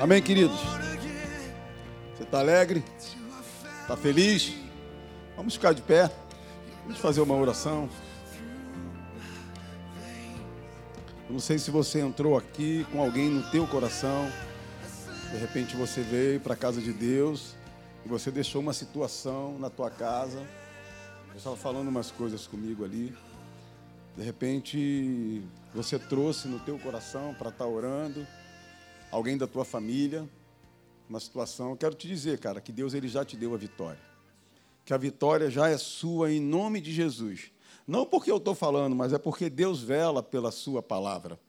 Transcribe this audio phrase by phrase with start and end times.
[0.00, 0.60] Amém, queridos?
[2.14, 2.84] Você está alegre?
[3.80, 4.54] Está feliz?
[5.36, 6.08] Vamos ficar de pé.
[6.84, 7.88] Vamos fazer uma oração.
[11.26, 14.30] Eu não sei se você entrou aqui com alguém no teu coração.
[15.32, 17.56] De repente você veio para a casa de Deus
[18.06, 20.46] e você deixou uma situação na tua casa.
[21.30, 23.12] Eu estava falando umas coisas comigo ali.
[24.16, 25.42] De repente
[25.74, 28.24] você trouxe no teu coração para estar tá orando
[29.10, 30.28] alguém da tua família,
[31.08, 31.70] uma situação.
[31.70, 34.00] Eu quero te dizer, cara, que Deus ele já te deu a vitória.
[34.84, 37.50] Que a vitória já é sua em nome de Jesus.
[37.86, 41.40] Não porque eu estou falando, mas é porque Deus vela pela Sua palavra.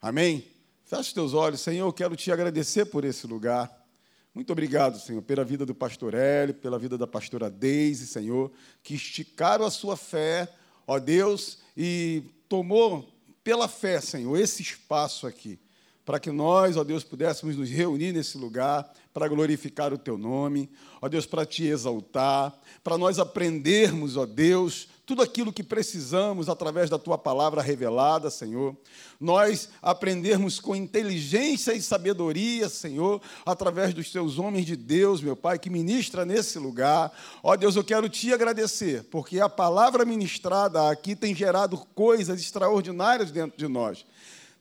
[0.00, 0.44] Amém?
[0.84, 3.82] Feche os teus olhos, Senhor, eu quero te agradecer por esse lugar.
[4.34, 8.50] Muito obrigado, Senhor, pela vida do pastor Hélio, pela vida da pastora Deise, Senhor,
[8.82, 10.52] que esticaram a sua fé,
[10.86, 13.08] ó Deus, e tomou
[13.44, 15.58] pela fé, Senhor, esse espaço aqui,
[16.04, 20.70] para que nós, ó Deus, pudéssemos nos reunir nesse lugar para glorificar o teu nome,
[21.00, 26.88] ó Deus, para te exaltar, para nós aprendermos, ó Deus, tudo aquilo que precisamos através
[26.88, 28.76] da tua palavra revelada, Senhor.
[29.20, 35.58] Nós aprendermos com inteligência e sabedoria, Senhor, através dos teus homens de Deus, meu Pai,
[35.58, 37.12] que ministra nesse lugar.
[37.42, 43.30] Ó Deus, eu quero te agradecer, porque a palavra ministrada aqui tem gerado coisas extraordinárias
[43.30, 44.06] dentro de nós.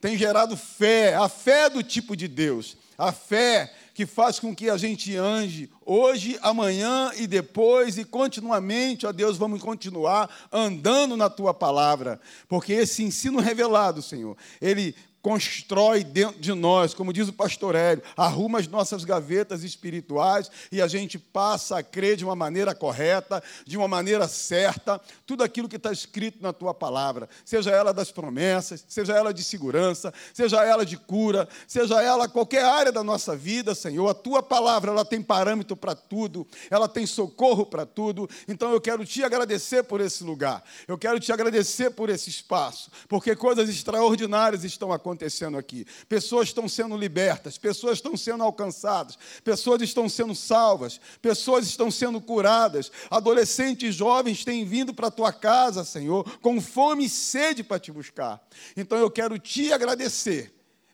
[0.02, 4.67] Tem gerado fé, a fé do tipo de Deus, a fé que faz com que
[4.67, 11.30] a gente ande hoje, amanhã e depois e continuamente, ó Deus, vamos continuar andando na
[11.30, 17.33] tua palavra, porque esse ensino revelado, Senhor, ele constrói dentro de nós, como diz o
[17.33, 22.36] pastor Hélio, arruma as nossas gavetas espirituais e a gente passa a crer de uma
[22.36, 27.69] maneira correta, de uma maneira certa, tudo aquilo que está escrito na tua palavra, seja
[27.72, 32.92] ela das promessas, seja ela de segurança, seja ela de cura, seja ela qualquer área
[32.92, 37.65] da nossa vida, Senhor, a tua palavra ela tem parâmetro para tudo, ela tem socorro
[37.65, 42.09] para tudo, então eu quero te agradecer por esse lugar, eu quero te agradecer por
[42.09, 45.86] esse espaço, porque coisas extraordinárias estão acontecendo acontecendo aqui.
[46.08, 52.22] Pessoas estão sendo libertas, pessoas estão sendo alcançadas, pessoas estão sendo salvas, pessoas estão sendo
[52.22, 52.92] curadas.
[53.10, 57.92] Adolescentes jovens têm vindo para a tua casa, Senhor, com fome e sede para te
[57.92, 58.42] buscar.
[58.76, 60.54] Então eu quero te agradecer.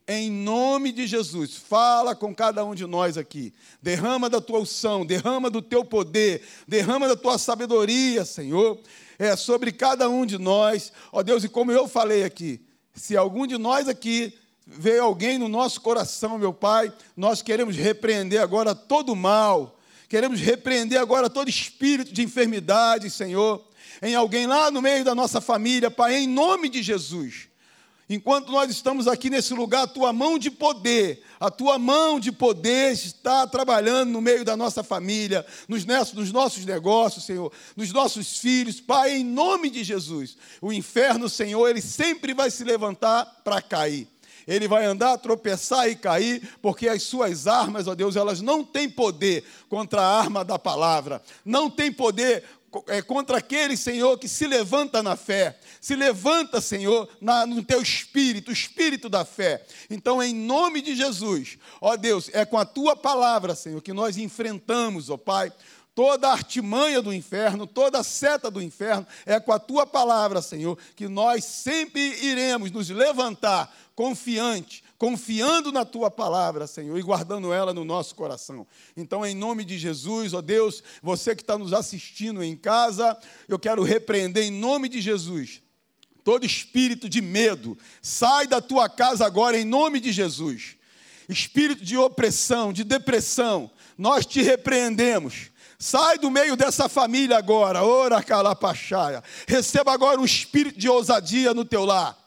[0.10, 3.54] Em nome de Jesus, fala com cada um de nós aqui.
[3.82, 8.80] Derrama da tua unção, derrama do teu poder, derrama da tua sabedoria, Senhor,
[9.20, 10.94] é sobre cada um de nós.
[11.12, 12.62] Ó Deus, e como eu falei aqui,
[12.98, 14.34] se algum de nós aqui
[14.66, 21.00] veio alguém no nosso coração, meu Pai, nós queremos repreender agora todo mal, queremos repreender
[21.00, 23.64] agora todo espírito de enfermidade, Senhor,
[24.02, 27.47] em alguém lá no meio da nossa família, Pai, em nome de Jesus.
[28.10, 32.32] Enquanto nós estamos aqui nesse lugar, a tua mão de poder, a tua mão de
[32.32, 38.38] poder está trabalhando no meio da nossa família, nos, nos nossos negócios, Senhor, nos nossos
[38.38, 40.38] filhos, Pai, em nome de Jesus.
[40.62, 44.08] O inferno, Senhor, ele sempre vai se levantar para cair.
[44.48, 48.90] Ele vai andar, tropeçar e cair, porque as suas armas, ó Deus, elas não têm
[48.90, 52.46] poder contra a arma da palavra, não têm poder
[52.88, 57.82] é, contra aquele, Senhor, que se levanta na fé, se levanta, Senhor, na, no teu
[57.82, 59.66] espírito, o espírito da fé.
[59.90, 64.18] Então, em nome de Jesus, ó Deus, é com a tua palavra, Senhor, que nós
[64.18, 65.52] enfrentamos, ó Pai,
[65.98, 70.44] toda a artimanha do inferno, toda a seta do inferno, é com a tua palavra,
[70.44, 77.54] Senhor, que nós sempre iremos nos levantar confiante, confiando na tua palavra, Senhor, e guardando
[77.54, 78.66] ela no nosso coração.
[78.96, 83.60] Então, em nome de Jesus, ó Deus, você que está nos assistindo em casa, eu
[83.60, 85.62] quero repreender em nome de Jesus
[86.28, 90.76] todo espírito de medo, sai da tua casa agora em nome de Jesus.
[91.30, 95.52] Espírito de opressão, de depressão, nós te repreendemos.
[95.80, 99.24] Sai do meio dessa família agora, ora calapachaia.
[99.48, 102.18] Receba agora um espírito de ousadia no teu lar.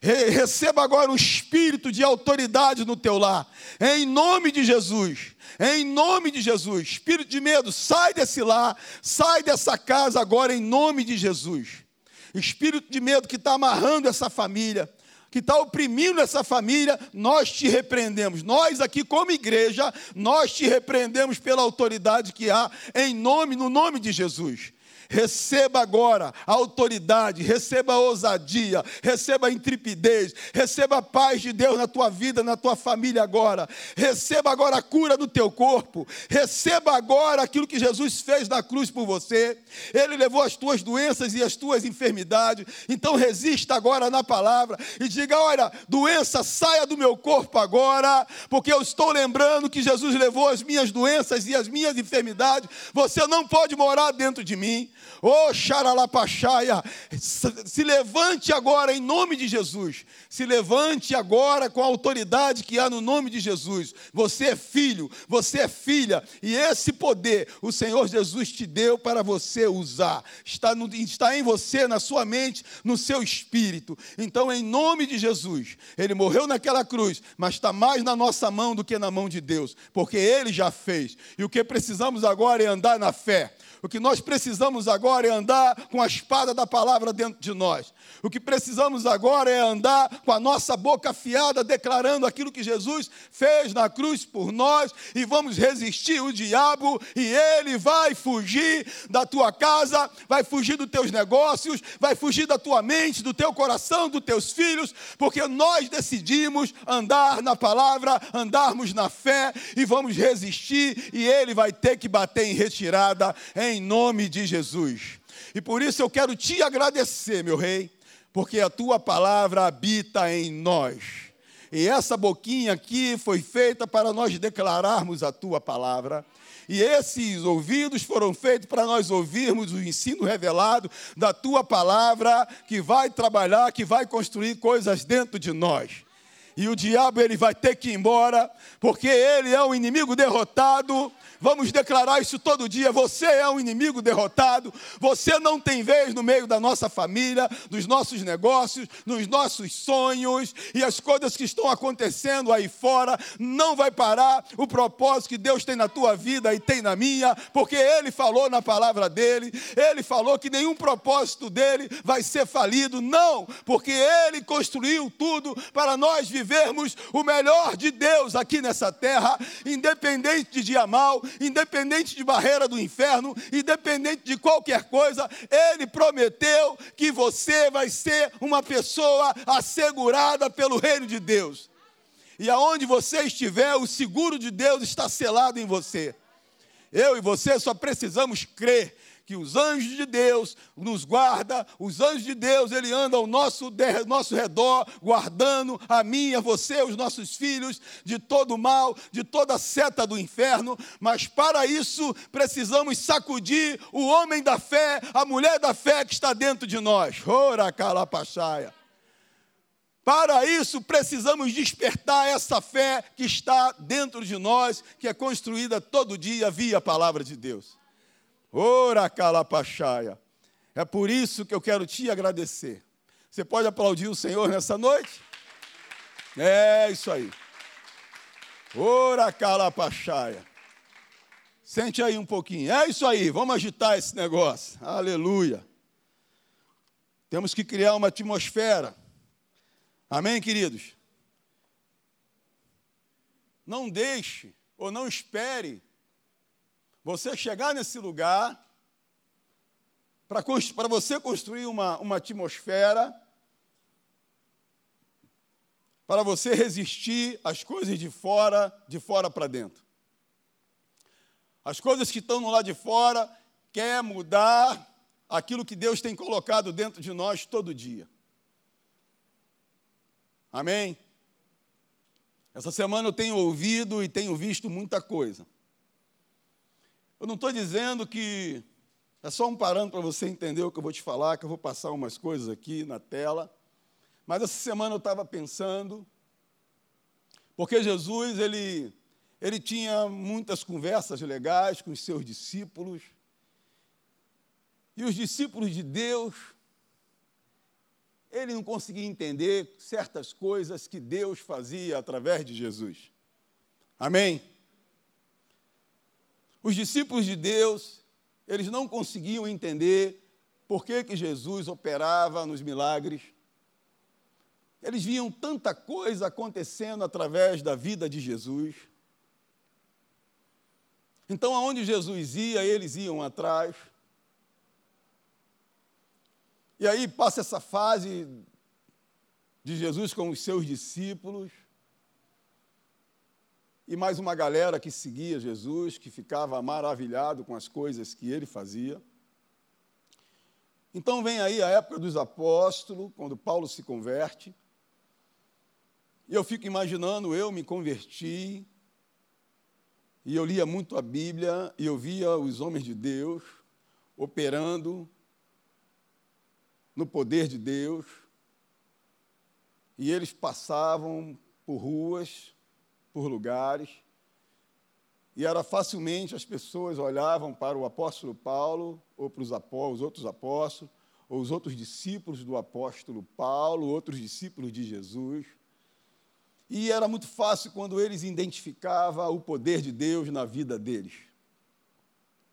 [0.00, 3.50] Receba agora um espírito de autoridade no teu lar,
[3.80, 5.38] em nome de Jesus.
[5.60, 10.60] Em nome de Jesus, espírito de medo, sai desse lar, sai dessa casa agora, em
[10.60, 11.84] nome de Jesus.
[12.32, 14.88] Espírito de medo que está amarrando essa família,
[15.32, 18.44] que está oprimindo essa família, nós te repreendemos.
[18.44, 23.98] Nós aqui, como igreja, nós te repreendemos pela autoridade que há, em nome, no nome
[23.98, 24.72] de Jesus.
[25.08, 31.78] Receba agora a autoridade, receba a ousadia, receba a intrepidez, receba a paz de Deus
[31.78, 33.68] na tua vida, na tua família agora.
[33.96, 38.90] Receba agora a cura do teu corpo, receba agora aquilo que Jesus fez na cruz
[38.90, 39.58] por você.
[39.94, 42.66] Ele levou as tuas doenças e as tuas enfermidades.
[42.88, 48.72] Então resista agora na palavra e diga: olha, doença, saia do meu corpo agora, porque
[48.72, 52.68] eu estou lembrando que Jesus levou as minhas doenças e as minhas enfermidades.
[52.92, 54.90] Você não pode morar dentro de mim.
[55.20, 56.82] Oh, xaralapachaia,
[57.18, 60.04] se levante agora em nome de Jesus.
[60.28, 63.94] Se levante agora com a autoridade que há no nome de Jesus.
[64.12, 69.22] Você é filho, você é filha, e esse poder o Senhor Jesus te deu para
[69.22, 70.22] você usar.
[70.44, 73.96] Está, no, está em você, na sua mente, no seu espírito.
[74.16, 78.74] Então, em nome de Jesus, ele morreu naquela cruz, mas está mais na nossa mão
[78.74, 81.16] do que na mão de Deus, porque ele já fez.
[81.36, 83.54] E o que precisamos agora é andar na fé.
[83.82, 87.92] O que nós precisamos agora é andar com a espada da palavra dentro de nós.
[88.22, 93.10] O que precisamos agora é andar com a nossa boca afiada, declarando aquilo que Jesus
[93.30, 99.24] fez na cruz por nós, e vamos resistir o diabo, e ele vai fugir da
[99.24, 104.08] tua casa, vai fugir dos teus negócios, vai fugir da tua mente, do teu coração,
[104.08, 111.10] dos teus filhos, porque nós decidimos andar na palavra, andarmos na fé, e vamos resistir,
[111.12, 113.34] e ele vai ter que bater em retirada,
[113.80, 115.18] nome de Jesus.
[115.54, 117.90] E por isso eu quero te agradecer, meu rei
[118.32, 121.02] porque a tua palavra habita em nós.
[121.72, 126.24] E essa boquinha aqui foi feita para nós declararmos a tua palavra.
[126.68, 132.80] E esses ouvidos foram feitos para nós ouvirmos o ensino revelado da tua palavra, que
[132.80, 136.04] vai trabalhar, que vai construir coisas dentro de nós.
[136.58, 138.50] E o diabo ele vai ter que ir embora,
[138.80, 142.90] porque ele é o inimigo derrotado, Vamos declarar isso todo dia.
[142.90, 144.74] Você é um inimigo derrotado.
[144.98, 150.52] Você não tem vez no meio da nossa família, dos nossos negócios, nos nossos sonhos
[150.74, 153.16] e as coisas que estão acontecendo aí fora.
[153.38, 157.36] Não vai parar o propósito que Deus tem na tua vida e tem na minha,
[157.52, 159.52] porque Ele falou na palavra dele.
[159.76, 163.00] Ele falou que nenhum propósito dele vai ser falido.
[163.00, 166.47] Não, porque Ele construiu tudo para nós vivermos
[167.12, 172.78] o melhor de Deus aqui nessa terra, independente de dia mal, independente de barreira do
[172.78, 180.78] inferno, independente de qualquer coisa, Ele prometeu que você vai ser uma pessoa assegurada pelo
[180.78, 181.70] reino de Deus.
[182.38, 186.14] E aonde você estiver, o seguro de Deus está selado em você.
[186.92, 188.96] Eu e você só precisamos crer
[189.28, 193.70] que os anjos de Deus nos guarda, os anjos de Deus, ele anda ao nosso,
[194.06, 199.58] nosso redor, guardando a mim, a você, os nossos filhos, de todo mal, de toda
[199.58, 205.74] seta do inferno, mas para isso precisamos sacudir o homem da fé, a mulher da
[205.74, 207.16] fé que está dentro de nós.
[207.26, 208.72] Ora, calapachaia.
[210.06, 216.16] Para isso, precisamos despertar essa fé que está dentro de nós, que é construída todo
[216.16, 217.76] dia via a palavra de Deus.
[218.52, 220.18] Ora calapachaia.
[220.74, 222.84] É por isso que eu quero te agradecer.
[223.30, 225.20] Você pode aplaudir o Senhor nessa noite?
[226.36, 227.30] É isso aí.
[228.76, 230.44] Ora calapachaia.
[231.64, 232.72] Sente aí um pouquinho.
[232.72, 234.78] É isso aí, vamos agitar esse negócio.
[234.80, 235.66] Aleluia.
[237.28, 238.96] Temos que criar uma atmosfera.
[240.08, 240.96] Amém, queridos?
[243.66, 245.82] Não deixe ou não espere
[247.08, 248.62] você chegar nesse lugar,
[250.28, 253.18] para você construir uma, uma atmosfera,
[256.06, 259.82] para você resistir às coisas de fora, de fora para dentro.
[261.64, 263.26] As coisas que estão no lado de fora
[263.72, 264.94] quer mudar
[265.30, 268.06] aquilo que Deus tem colocado dentro de nós todo dia.
[270.52, 270.94] Amém?
[272.52, 275.46] Essa semana eu tenho ouvido e tenho visto muita coisa.
[277.20, 278.62] Eu não estou dizendo que
[279.22, 281.48] é só um parâmetro para você entender o que eu vou te falar, que eu
[281.48, 283.52] vou passar umas coisas aqui na tela.
[284.24, 286.06] Mas essa semana eu estava pensando,
[287.56, 288.94] porque Jesus, ele,
[289.40, 293.02] ele tinha muitas conversas legais com os seus discípulos.
[294.96, 296.36] E os discípulos de Deus,
[298.30, 303.10] ele não conseguia entender certas coisas que Deus fazia através de Jesus.
[303.98, 304.40] Amém?
[306.62, 308.04] Os discípulos de Deus,
[308.46, 310.24] eles não conseguiam entender
[310.66, 313.22] por que, que Jesus operava nos milagres.
[314.82, 318.76] Eles viam tanta coisa acontecendo através da vida de Jesus.
[321.28, 323.76] Então, aonde Jesus ia, eles iam atrás.
[326.78, 328.26] E aí passa essa fase
[329.64, 331.50] de Jesus com os seus discípulos.
[333.90, 338.44] E mais uma galera que seguia Jesus, que ficava maravilhado com as coisas que ele
[338.44, 339.00] fazia.
[340.92, 344.54] Então vem aí a época dos apóstolos, quando Paulo se converte.
[346.28, 348.62] E eu fico imaginando, eu me converti,
[350.22, 353.42] e eu lia muito a Bíblia, e eu via os homens de Deus
[354.18, 355.08] operando
[356.94, 358.04] no poder de Deus,
[359.96, 362.54] e eles passavam por ruas,
[363.12, 363.90] por lugares,
[365.36, 370.02] e era facilmente as pessoas olhavam para o apóstolo Paulo, ou para os, apóstolos, os
[370.02, 370.92] outros apóstolos,
[371.28, 375.46] ou os outros discípulos do apóstolo Paulo, outros discípulos de Jesus,
[376.70, 381.14] e era muito fácil quando eles identificavam o poder de Deus na vida deles.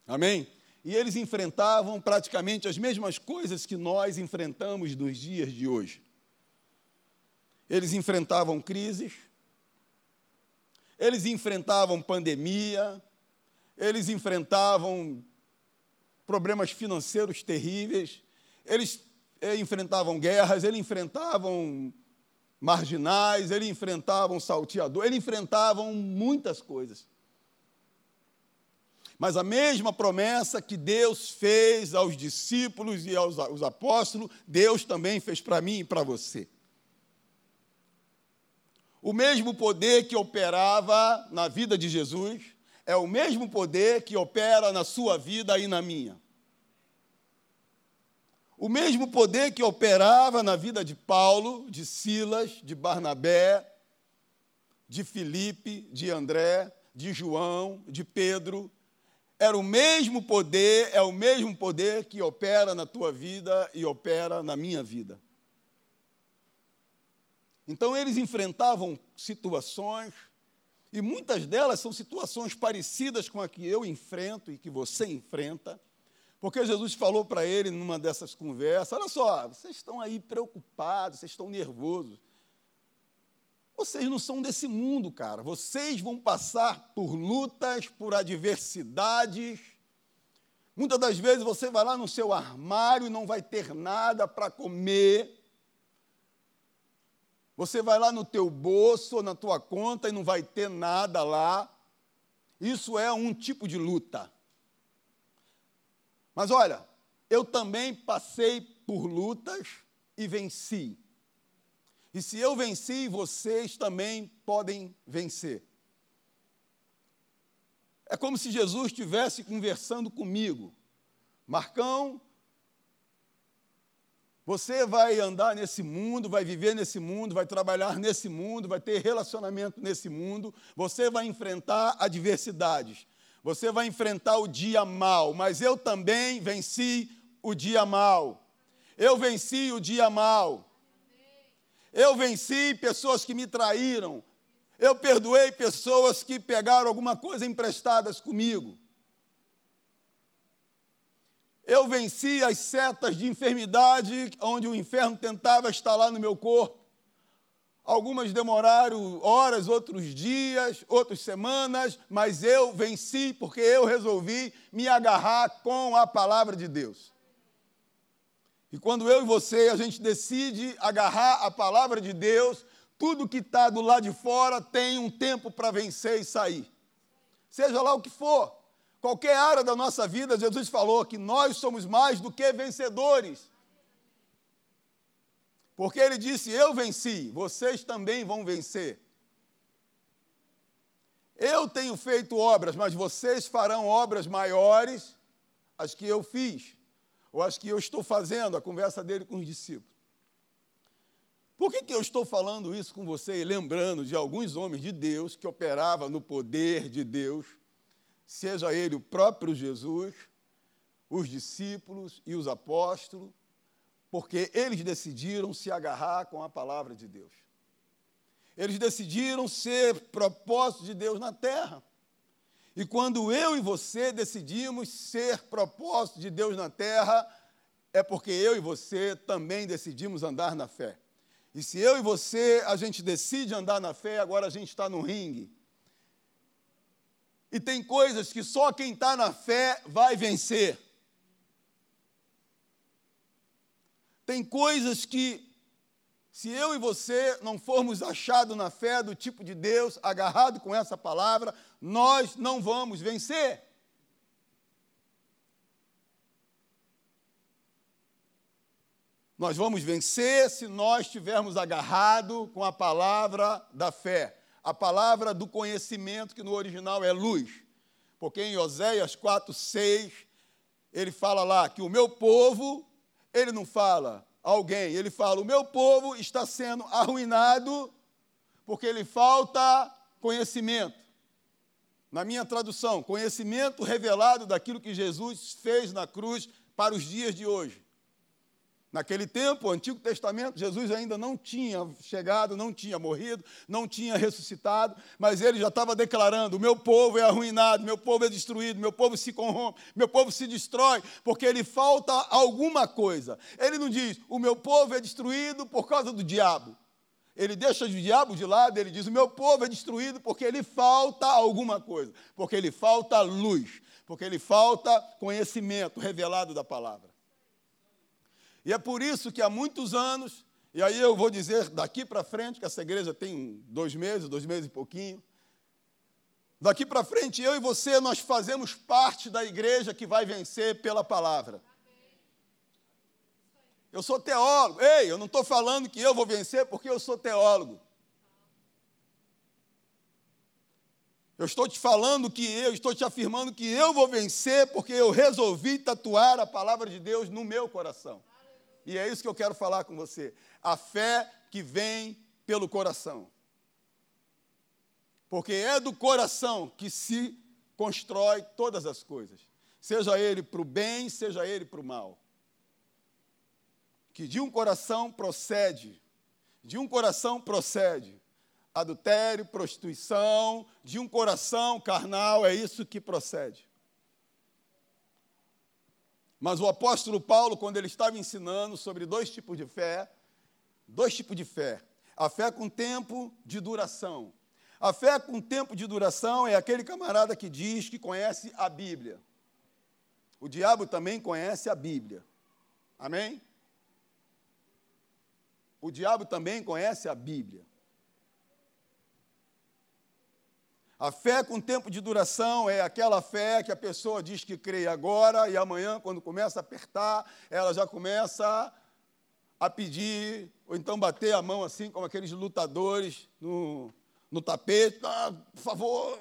[0.07, 0.47] Amém?
[0.85, 6.01] E eles enfrentavam praticamente as mesmas coisas que nós enfrentamos nos dias de hoje.
[7.69, 9.13] Eles enfrentavam crises,
[10.97, 13.01] eles enfrentavam pandemia,
[13.77, 15.23] eles enfrentavam
[16.25, 18.21] problemas financeiros terríveis,
[18.65, 19.01] eles
[19.41, 21.93] eh, enfrentavam guerras, eles enfrentavam
[22.59, 27.05] marginais, ele enfrentava um salteador, ele enfrentava muitas coisas.
[29.17, 35.39] Mas a mesma promessa que Deus fez aos discípulos e aos apóstolos, Deus também fez
[35.39, 36.47] para mim e para você.
[39.05, 42.41] O mesmo poder que operava na vida de Jesus
[42.87, 46.19] é o mesmo poder que opera na sua vida e na minha.
[48.57, 53.63] O mesmo poder que operava na vida de Paulo, de Silas, de Barnabé,
[54.89, 58.71] de Filipe, de André, de João, de Pedro,
[59.37, 64.41] era o mesmo poder, é o mesmo poder que opera na tua vida e opera
[64.41, 65.21] na minha vida.
[67.67, 70.13] Então eles enfrentavam situações,
[70.93, 75.79] e muitas delas são situações parecidas com a que eu enfrento e que você enfrenta.
[76.39, 81.31] Porque Jesus falou para ele numa dessas conversas: olha só, vocês estão aí preocupados, vocês
[81.31, 82.19] estão nervosos.
[83.75, 85.43] Vocês não são desse mundo, cara.
[85.43, 89.59] Vocês vão passar por lutas, por adversidades.
[90.75, 94.49] Muitas das vezes você vai lá no seu armário e não vai ter nada para
[94.49, 95.44] comer.
[97.57, 101.23] Você vai lá no teu bolso ou na tua conta e não vai ter nada
[101.23, 101.71] lá.
[102.59, 104.31] Isso é um tipo de luta.
[106.33, 106.85] Mas olha,
[107.29, 109.67] eu também passei por lutas
[110.17, 110.97] e venci.
[112.13, 115.63] E se eu venci, vocês também podem vencer.
[118.05, 120.73] É como se Jesus estivesse conversando comigo.
[121.47, 122.21] Marcão,
[124.45, 129.01] você vai andar nesse mundo, vai viver nesse mundo, vai trabalhar nesse mundo, vai ter
[129.01, 133.07] relacionamento nesse mundo, você vai enfrentar adversidades.
[133.43, 137.09] Você vai enfrentar o dia mal, mas eu também venci
[137.43, 138.43] o dia mal.
[138.97, 140.67] Eu venci o dia mal.
[141.93, 144.23] Eu venci pessoas que me traíram.
[144.79, 148.77] Eu perdoei pessoas que pegaram alguma coisa emprestadas comigo.
[151.65, 156.85] Eu venci as setas de enfermidade onde o inferno tentava instalar no meu corpo.
[157.83, 165.49] Algumas demoraram horas, outros dias, outras semanas, mas eu venci porque eu resolvi me agarrar
[165.61, 167.13] com a palavra de Deus.
[168.71, 172.65] E quando eu e você a gente decide agarrar a palavra de Deus,
[172.97, 176.69] tudo que está do lado de fora tem um tempo para vencer e sair.
[177.49, 178.51] Seja lá o que for,
[179.05, 183.51] qualquer área da nossa vida, Jesus falou que nós somos mais do que vencedores.
[185.75, 188.99] Porque ele disse: Eu venci, vocês também vão vencer.
[191.35, 195.15] Eu tenho feito obras, mas vocês farão obras maiores,
[195.77, 196.75] as que eu fiz,
[197.31, 199.93] ou as que eu estou fazendo, a conversa dele com os discípulos.
[201.55, 204.91] Por que, que eu estou falando isso com você e lembrando de alguns homens de
[204.91, 207.45] Deus que operavam no poder de Deus,
[208.25, 210.13] seja ele o próprio Jesus,
[211.09, 213.31] os discípulos e os apóstolos,
[214.09, 217.33] porque eles decidiram se agarrar com a palavra de Deus.
[218.57, 221.83] Eles decidiram ser propósito de Deus na terra.
[222.75, 227.27] E quando eu e você decidimos ser propósito de Deus na terra,
[227.93, 230.97] é porque eu e você também decidimos andar na fé.
[231.53, 234.89] E se eu e você, a gente decide andar na fé, agora a gente está
[234.89, 235.49] no ringue.
[237.51, 240.77] E tem coisas que só quem está na fé vai vencer.
[244.25, 245.47] Tem coisas que,
[246.31, 250.73] se eu e você não formos achados na fé do tipo de Deus, agarrado com
[250.73, 253.63] essa palavra, nós não vamos vencer.
[259.37, 264.35] Nós vamos vencer se nós estivermos agarrado com a palavra da fé,
[264.65, 267.61] a palavra do conhecimento, que no original é luz.
[268.19, 270.11] Porque em Oséias 4, 6,
[270.91, 272.83] ele fala lá que o meu povo,
[273.31, 277.93] ele não fala alguém, ele fala: o meu povo está sendo arruinado
[278.65, 280.97] porque lhe falta conhecimento.
[282.11, 287.45] Na minha tradução, conhecimento revelado daquilo que Jesus fez na cruz para os dias de
[287.45, 287.84] hoje.
[288.95, 294.15] Naquele tempo, o Antigo Testamento, Jesus ainda não tinha chegado, não tinha morrido, não tinha
[294.15, 298.93] ressuscitado, mas ele já estava declarando: meu povo é arruinado, meu povo é destruído, meu
[298.93, 303.37] povo se corrompe, meu povo se destrói, porque lhe falta alguma coisa.
[303.59, 306.73] Ele não diz: o meu povo é destruído por causa do diabo.
[307.35, 310.63] Ele deixa o diabo de lado, ele diz: o meu povo é destruído porque lhe
[310.63, 317.14] falta alguma coisa, porque lhe falta luz, porque lhe falta conhecimento revelado da palavra.
[318.65, 320.43] E é por isso que há muitos anos,
[320.73, 324.45] e aí eu vou dizer daqui para frente, que essa igreja tem dois meses, dois
[324.45, 325.23] meses e pouquinho.
[326.59, 331.03] Daqui para frente, eu e você, nós fazemos parte da igreja que vai vencer pela
[331.03, 331.61] palavra.
[333.91, 334.81] Eu sou teólogo.
[334.81, 337.79] Ei, eu não estou falando que eu vou vencer porque eu sou teólogo.
[341.37, 345.11] Eu estou te falando que eu, estou te afirmando que eu vou vencer porque eu
[345.11, 348.23] resolvi tatuar a palavra de Deus no meu coração.
[348.85, 350.33] E é isso que eu quero falar com você.
[350.61, 353.29] A fé que vem pelo coração.
[355.29, 357.37] Porque é do coração que se
[357.75, 359.41] constrói todas as coisas,
[359.81, 362.17] seja ele para o bem, seja ele para o mal.
[364.13, 366.01] Que de um coração procede,
[366.63, 368.21] de um coração procede
[368.75, 373.65] adultério, prostituição, de um coração carnal, é isso que procede.
[376.45, 380.07] Mas o apóstolo Paulo, quando ele estava ensinando sobre dois tipos de fé,
[380.87, 381.81] dois tipos de fé.
[382.15, 384.31] A fé com tempo de duração.
[384.79, 389.19] A fé com tempo de duração é aquele camarada que diz que conhece a Bíblia.
[390.39, 392.23] O diabo também conhece a Bíblia.
[392.99, 393.41] Amém?
[395.81, 397.65] O diabo também conhece a Bíblia.
[400.97, 404.87] A fé com tempo de duração é aquela fé que a pessoa diz que crê
[404.87, 408.73] agora e amanhã, quando começa a apertar, ela já começa
[409.59, 413.93] a pedir, ou então bater a mão assim, como aqueles lutadores no,
[414.31, 414.99] no tapete.
[415.03, 416.19] Ah, por favor,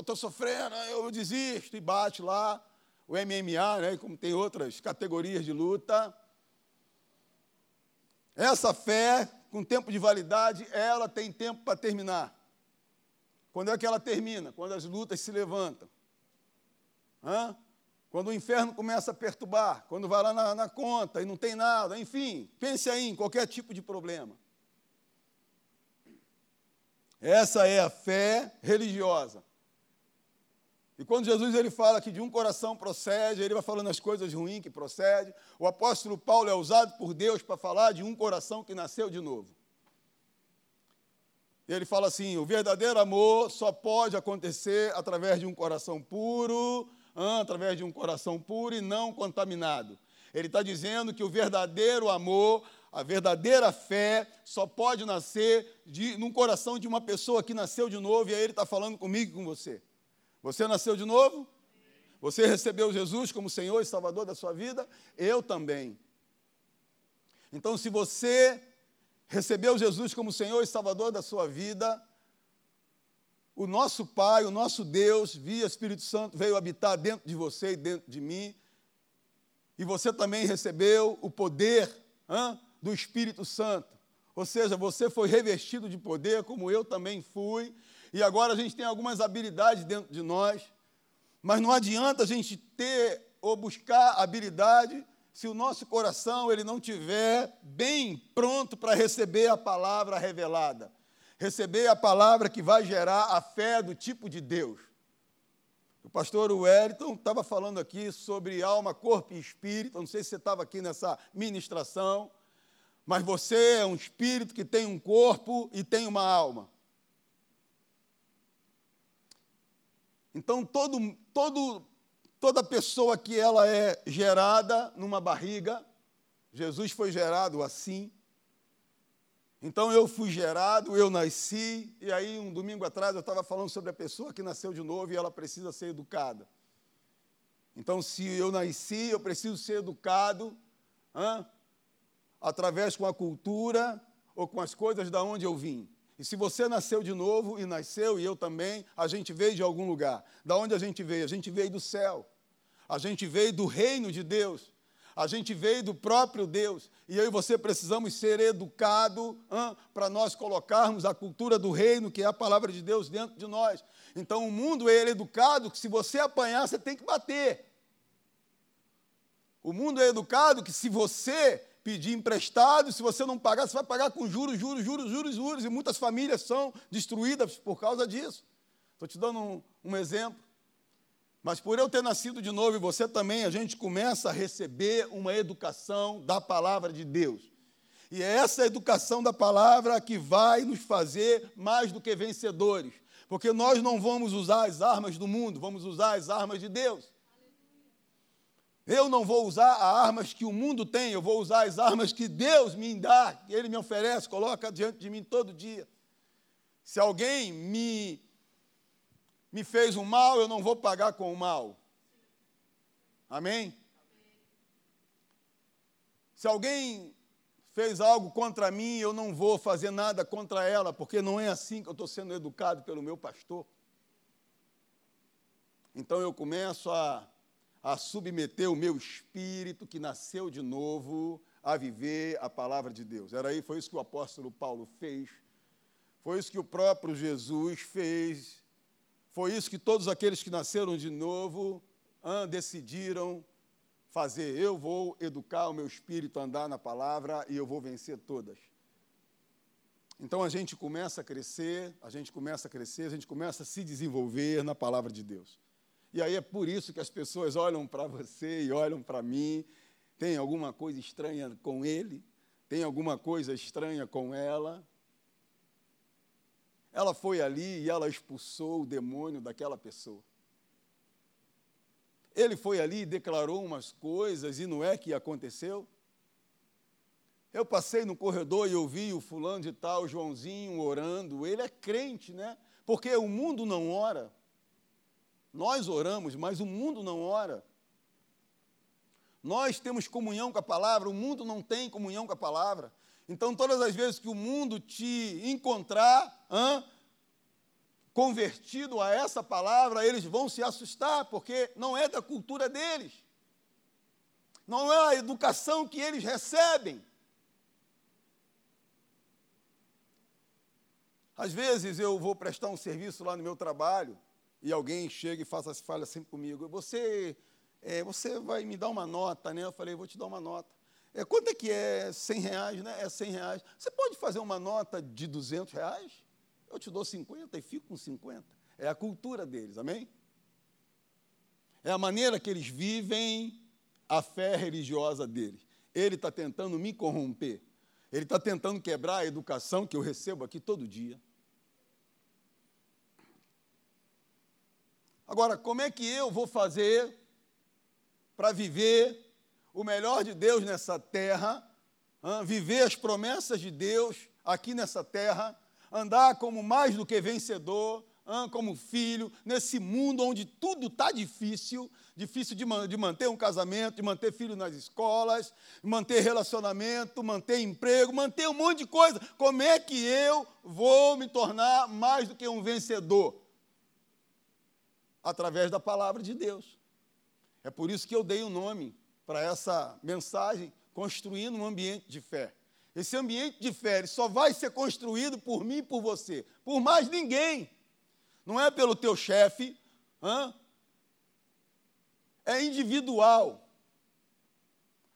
[0.00, 2.60] estou sofrendo, eu desisto, e bate lá.
[3.06, 6.12] O MMA, né, como tem outras categorias de luta.
[8.34, 12.36] Essa fé, com tempo de validade, ela tem tempo para terminar.
[13.56, 14.52] Quando é que ela termina?
[14.52, 15.88] Quando as lutas se levantam.
[17.24, 17.56] Hã?
[18.10, 21.54] Quando o inferno começa a perturbar, quando vai lá na, na conta e não tem
[21.54, 24.36] nada, enfim, pense aí em qualquer tipo de problema.
[27.18, 29.42] Essa é a fé religiosa.
[30.98, 34.34] E quando Jesus ele fala que de um coração procede, ele vai falando as coisas
[34.34, 35.32] ruins que procede.
[35.58, 39.22] O apóstolo Paulo é usado por Deus para falar de um coração que nasceu de
[39.22, 39.48] novo.
[41.68, 47.76] Ele fala assim: o verdadeiro amor só pode acontecer através de um coração puro, através
[47.76, 49.98] de um coração puro e não contaminado.
[50.32, 56.32] Ele está dizendo que o verdadeiro amor, a verdadeira fé, só pode nascer de, num
[56.32, 59.34] coração de uma pessoa que nasceu de novo, e aí ele está falando comigo e
[59.34, 59.82] com você.
[60.42, 61.48] Você nasceu de novo?
[62.20, 64.88] Você recebeu Jesus como Senhor e Salvador da sua vida?
[65.16, 65.98] Eu também.
[67.52, 68.60] Então, se você
[69.28, 72.02] recebeu Jesus como Senhor e Salvador da sua vida,
[73.54, 77.76] o nosso Pai, o nosso Deus, via Espírito Santo, veio habitar dentro de você e
[77.76, 78.54] dentro de mim.
[79.78, 81.90] E você também recebeu o poder
[82.28, 83.88] hein, do Espírito Santo.
[84.34, 87.74] Ou seja, você foi revestido de poder, como eu também fui.
[88.12, 90.62] E agora a gente tem algumas habilidades dentro de nós.
[91.42, 95.02] Mas não adianta a gente ter ou buscar habilidade
[95.36, 100.90] se o nosso coração ele não tiver bem pronto para receber a palavra revelada,
[101.36, 104.80] receber a palavra que vai gerar a fé do tipo de Deus.
[106.02, 109.98] O pastor Wellington estava falando aqui sobre alma, corpo e espírito.
[109.98, 112.30] Não sei se você estava aqui nessa ministração,
[113.04, 116.66] mas você é um espírito que tem um corpo e tem uma alma.
[120.34, 121.86] Então, todo, todo
[122.38, 125.84] Toda pessoa que ela é gerada numa barriga,
[126.52, 128.12] Jesus foi gerado assim.
[129.60, 133.90] Então eu fui gerado, eu nasci, e aí um domingo atrás eu estava falando sobre
[133.90, 136.46] a pessoa que nasceu de novo e ela precisa ser educada.
[137.74, 140.56] Então, se eu nasci, eu preciso ser educado
[141.14, 141.46] hã?
[142.40, 144.00] através com a cultura
[144.34, 145.88] ou com as coisas da onde eu vim.
[146.18, 149.62] E se você nasceu de novo e nasceu, e eu também, a gente veio de
[149.62, 150.24] algum lugar.
[150.44, 151.24] Da onde a gente veio?
[151.24, 152.26] A gente veio do céu.
[152.88, 154.72] A gente veio do reino de Deus.
[155.14, 156.90] A gente veio do próprio Deus.
[157.08, 159.36] E eu e você precisamos ser educados
[159.92, 163.46] para nós colocarmos a cultura do reino, que é a palavra de Deus, dentro de
[163.46, 163.84] nós.
[164.14, 167.64] Então o mundo é educado que se você apanhar, você tem que bater.
[169.62, 173.84] O mundo é educado que se você pedir emprestado, se você não pagar, você vai
[173.84, 175.64] pagar com juros, juros, juros, juros, juros.
[175.64, 178.44] E muitas famílias são destruídas por causa disso.
[178.94, 180.36] Estou te dando um, um exemplo.
[181.44, 185.06] Mas por eu ter nascido de novo e você também, a gente começa a receber
[185.12, 187.40] uma educação da palavra de Deus.
[188.10, 192.94] E é essa educação da palavra que vai nos fazer mais do que vencedores.
[193.28, 197.04] Porque nós não vamos usar as armas do mundo, vamos usar as armas de Deus.
[198.86, 202.12] Eu não vou usar as armas que o mundo tem, eu vou usar as armas
[202.12, 205.88] que Deus me dá, que Ele me oferece, coloca diante de mim todo dia.
[206.84, 208.24] Se alguém me
[209.50, 211.80] me fez um mal, eu não vou pagar com o mal.
[213.28, 213.74] Amém?
[216.34, 217.16] Se alguém
[217.72, 221.82] fez algo contra mim, eu não vou fazer nada contra ela, porque não é assim
[221.82, 223.66] que eu estou sendo educado pelo meu pastor.
[225.94, 227.26] Então eu começo a,
[227.82, 233.32] a submeter o meu espírito que nasceu de novo a viver a palavra de Deus.
[233.32, 235.28] Era aí, foi isso que o apóstolo Paulo fez,
[236.22, 238.64] foi isso que o próprio Jesus fez
[239.36, 241.82] foi isso que todos aqueles que nasceram de novo
[242.22, 243.44] ah, decidiram
[244.10, 244.56] fazer.
[244.56, 248.56] Eu vou educar o meu espírito a andar na palavra e eu vou vencer todas.
[250.18, 253.66] Então a gente começa a crescer, a gente começa a crescer, a gente começa a
[253.66, 255.60] se desenvolver na palavra de Deus.
[256.16, 259.62] E aí é por isso que as pessoas olham para você e olham para mim.
[260.16, 262.24] Tem alguma coisa estranha com ele?
[262.70, 264.82] Tem alguma coisa estranha com ela?
[266.90, 270.22] Ela foi ali e ela expulsou o demônio daquela pessoa.
[272.34, 275.86] Ele foi ali e declarou umas coisas e não é que aconteceu?
[277.52, 281.46] Eu passei no corredor e ouvi o fulano de tal, Joãozinho, orando.
[281.46, 282.56] Ele é crente, né?
[282.86, 284.32] Porque o mundo não ora.
[285.56, 287.64] Nós oramos, mas o mundo não ora.
[289.42, 292.92] Nós temos comunhão com a palavra, o mundo não tem comunhão com a palavra.
[293.26, 296.46] Então, todas as vezes que o mundo te encontrar
[298.12, 303.12] convertido a essa palavra, eles vão se assustar, porque não é da cultura deles,
[304.66, 307.02] não é a educação que eles recebem.
[311.34, 314.18] Às vezes eu vou prestar um serviço lá no meu trabalho
[314.66, 317.36] e alguém chega e faz, fala sempre comigo: Você,
[317.80, 319.62] é, você vai me dar uma nota, né?
[319.62, 320.68] Eu falei: Vou te dar uma nota.
[321.14, 323.00] É, quanto é que é 100 reais, né?
[323.00, 323.62] É 100 reais.
[323.78, 326.24] Você pode fazer uma nota de 200 reais?
[326.68, 328.44] Eu te dou 50 e fico com 50.
[328.76, 330.08] É a cultura deles, amém?
[331.84, 333.62] É a maneira que eles vivem
[334.08, 335.64] a fé religiosa deles.
[335.94, 337.62] Ele está tentando me corromper.
[338.10, 341.20] Ele está tentando quebrar a educação que eu recebo aqui todo dia.
[345.26, 347.14] Agora, como é que eu vou fazer
[348.36, 349.34] para viver
[349.74, 351.66] o melhor de Deus nessa terra,
[352.44, 355.58] viver as promessas de Deus aqui nessa terra,
[355.90, 358.04] andar como mais do que vencedor,
[358.50, 364.02] como filho, nesse mundo onde tudo está difícil difícil de, de, manter um casamento, de
[364.02, 369.20] manter filho nas escolas, manter relacionamento, manter emprego, manter um monte de coisa.
[369.36, 373.45] Como é que eu vou me tornar mais do que um vencedor?
[375.26, 376.78] Através da palavra de Deus.
[377.64, 382.06] É por isso que eu dei o um nome para essa mensagem, construindo um ambiente
[382.08, 382.54] de fé.
[382.94, 387.08] Esse ambiente de fé só vai ser construído por mim e por você, por mais
[387.08, 387.68] ninguém.
[388.46, 389.76] Não é pelo teu chefe,
[392.44, 393.68] é individual.